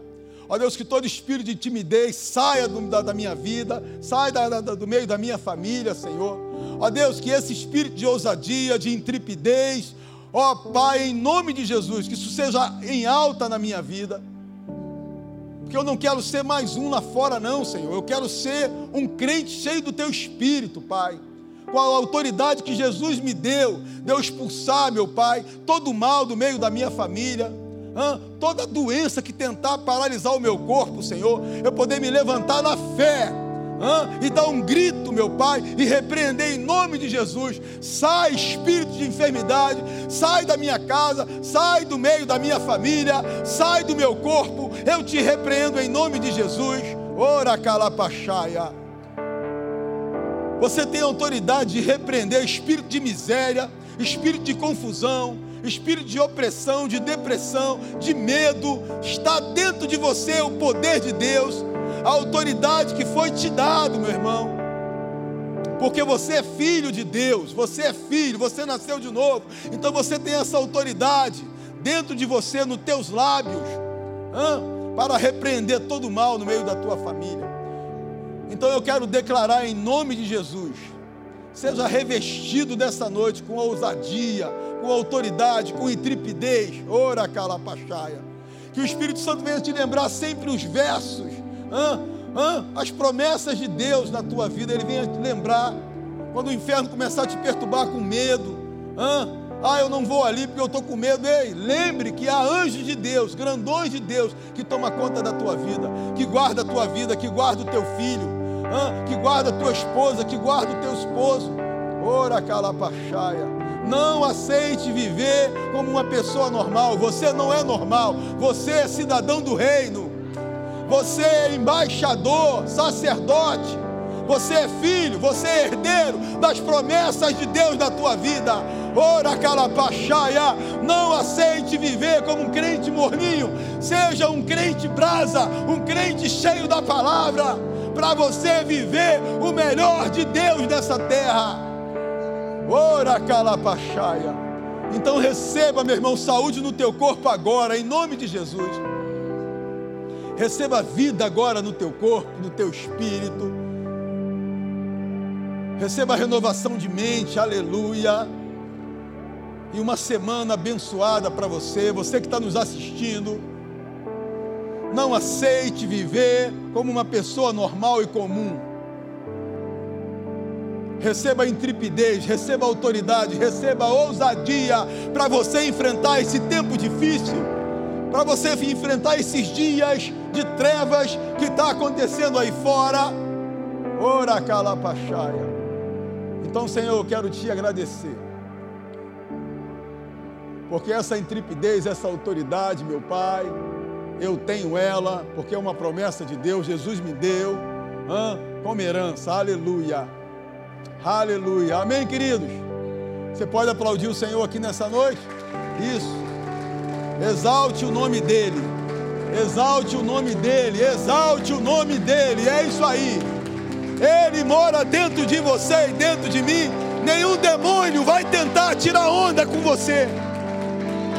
[0.49, 4.61] Ó Deus, que todo espírito de timidez saia do, da, da, minha vida, saia da,
[4.61, 6.39] da, do meio da minha família, Senhor.
[6.79, 9.95] Ó Deus, que esse espírito de ousadia, de intrepidez,
[10.37, 14.21] Ó oh, Pai, em nome de Jesus, que isso seja em alta na minha vida.
[15.61, 17.93] Porque eu não quero ser mais um lá fora, não, Senhor.
[17.95, 21.21] Eu quero ser um crente cheio do Teu Espírito, Pai.
[21.71, 26.37] Com a autoridade que Jesus me deu, deu expulsar, meu Pai, todo o mal do
[26.37, 27.53] meio da minha família.
[28.41, 33.44] toda doença que tentar paralisar o meu corpo, Senhor, eu poder me levantar na fé
[34.21, 37.61] e dar um grito, meu Pai, e repreender em nome de Jesus.
[37.81, 43.85] Sai, espírito de enfermidade, sai da minha casa, sai do meio da minha família, sai
[43.85, 44.71] do meu corpo.
[44.87, 46.83] Eu te repreendo em nome de Jesus.
[47.17, 48.73] Ora calapachaia.
[50.61, 56.99] Você tem autoridade de repreender espírito de miséria, espírito de confusão, espírito de opressão, de
[56.99, 58.83] depressão, de medo.
[59.03, 61.65] Está dentro de você o poder de Deus
[62.05, 64.51] a autoridade que foi te dado, meu irmão.
[65.79, 69.47] Porque você é filho de Deus, você é filho, você nasceu de novo.
[69.73, 71.43] Então você tem essa autoridade
[71.83, 76.75] dentro de você, nos teus lábios, hein, para repreender todo o mal no meio da
[76.77, 77.49] tua família.
[78.51, 80.77] Então eu quero declarar em nome de Jesus,
[81.53, 84.49] seja revestido dessa noite com ousadia,
[84.81, 88.23] com autoridade, com intrepidez, ora calapachaia.
[88.73, 91.44] Que o Espírito Santo venha te lembrar sempre os versos
[91.75, 91.99] ah,
[92.37, 95.75] ah, as promessas de Deus na tua vida, Ele vem te lembrar.
[96.33, 98.57] Quando o inferno começar a te perturbar com medo,
[98.97, 99.27] ah,
[99.63, 101.27] ah eu não vou ali porque eu estou com medo.
[101.27, 105.57] Ei, lembre que há anjos de Deus, grandões de Deus, que toma conta da tua
[105.57, 108.29] vida, que guarda a tua vida, que guarda o teu filho,
[108.73, 111.51] ah, que guarda a tua esposa, que guarda o teu esposo.
[112.05, 113.53] Ora calapachaia.
[113.87, 116.97] Não aceite viver como uma pessoa normal.
[116.99, 118.15] Você não é normal.
[118.39, 120.14] Você é cidadão do reino
[120.89, 123.79] você é embaixador, sacerdote,
[124.27, 128.55] você é filho, você é herdeiro das promessas de Deus na tua vida.
[128.97, 136.29] Ora calapachaia, não aceite viver como um crente morninho, seja um crente brasa, um crente
[136.29, 137.57] cheio da palavra,
[137.95, 141.59] para você viver o melhor de Deus nessa terra.
[142.69, 144.35] Ora calapachaia.
[144.95, 148.71] Então receba, meu irmão, saúde no teu corpo agora, em nome de Jesus.
[150.37, 153.53] Receba vida agora no teu corpo, no teu espírito.
[155.79, 158.27] Receba renovação de mente, aleluia
[159.75, 163.41] e uma semana abençoada para você, você que está nos assistindo.
[164.95, 168.57] Não aceite viver como uma pessoa normal e comum.
[171.01, 174.77] Receba intrepidez, receba autoridade, receba ousadia
[175.13, 177.35] para você enfrentar esse tempo difícil,
[178.15, 183.13] para você enfrentar esses dias de trevas que está acontecendo aí fora.
[184.01, 185.45] Ora calapachaia.
[186.45, 188.17] Então, Senhor, eu quero te agradecer
[190.71, 193.45] porque essa intrepidez, essa autoridade, meu Pai,
[194.21, 199.33] eu tenho ela, porque é uma promessa de Deus, Jesus me deu, hein, como herança,
[199.33, 200.09] aleluia,
[201.05, 202.49] aleluia, amém, queridos?
[203.33, 205.21] Você pode aplaudir o Senhor aqui nessa noite?
[205.97, 206.24] Isso,
[207.21, 208.61] exalte o nome dEle,
[209.41, 213.19] exalte o nome dEle, exalte o nome dEle, é isso aí,
[214.01, 216.71] Ele mora dentro de você e dentro de mim,
[217.05, 220.09] nenhum demônio vai tentar tirar onda com você.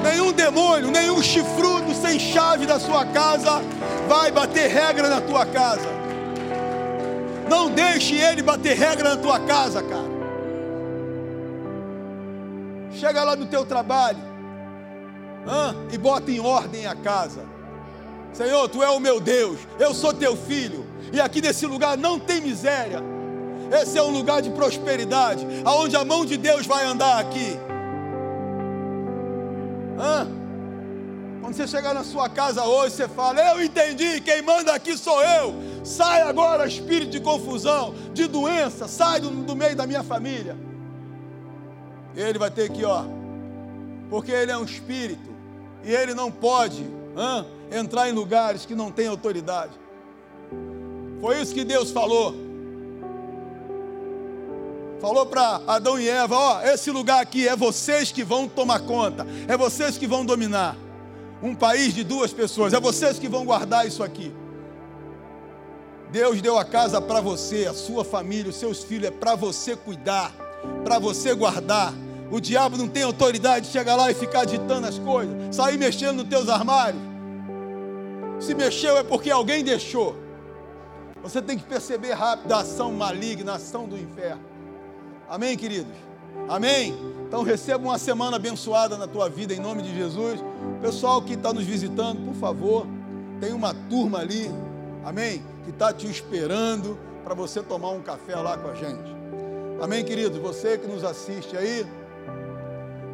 [0.04, 3.62] Nenhum demônio, nenhum chifrudo sem chave da sua casa
[4.08, 5.96] vai bater regra na tua casa.
[7.50, 10.16] Não deixe ele bater regra na tua casa, cara.
[12.92, 14.35] Chega lá no teu trabalho
[15.92, 17.44] e bota em ordem a casa.
[18.34, 22.20] Senhor, tu é o meu Deus, eu sou teu filho, e aqui nesse lugar não
[22.20, 23.02] tem miséria.
[23.72, 27.58] Esse é um lugar de prosperidade, aonde a mão de Deus vai andar aqui.
[31.42, 35.24] Quando você chegar na sua casa hoje, você fala: Eu entendi, quem manda aqui sou
[35.24, 35.56] eu.
[35.84, 40.58] Sai agora, espírito de confusão, de doença, sai do, do meio da minha família.
[42.16, 43.04] Ele vai ter que, ó,
[44.10, 45.35] porque ele é um espírito
[45.86, 46.86] e ele não pode
[47.72, 49.74] entrar em lugares que não tem autoridade.
[51.22, 52.46] Foi isso que Deus falou
[55.06, 59.26] falou para Adão e Eva: Ó, esse lugar aqui é vocês que vão tomar conta,
[59.48, 60.76] é vocês que vão dominar.
[61.44, 64.34] Um país de duas pessoas, é vocês que vão guardar isso aqui.
[66.12, 69.76] Deus deu a casa para você, a sua família, os seus filhos, é para você
[69.76, 70.34] cuidar,
[70.84, 71.94] para você guardar.
[72.32, 76.18] O diabo não tem autoridade de chegar lá e ficar ditando as coisas, sair mexendo
[76.18, 77.02] nos teus armários.
[78.40, 80.16] Se mexeu é porque alguém deixou.
[81.22, 84.44] Você tem que perceber rápido a ação maligna, a ação do inferno.
[85.28, 85.94] Amém, queridos?
[86.48, 86.96] Amém?
[87.28, 90.44] Então receba uma semana abençoada na tua vida em nome de Jesus.
[90.82, 92.86] Pessoal que está nos visitando, por favor,
[93.40, 94.52] tem uma turma ali,
[95.04, 95.42] amém?
[95.64, 99.16] Que está te esperando para você tomar um café lá com a gente.
[99.82, 100.38] Amém, queridos?
[100.38, 101.86] Você que nos assiste aí,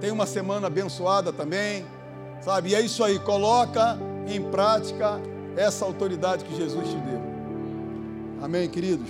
[0.02, 1.86] tem uma semana abençoada também,
[2.42, 2.72] sabe?
[2.72, 3.98] E é isso aí, coloca
[4.28, 5.22] em prática
[5.56, 7.22] essa autoridade que Jesus te deu.
[8.42, 9.10] Amém, queridos?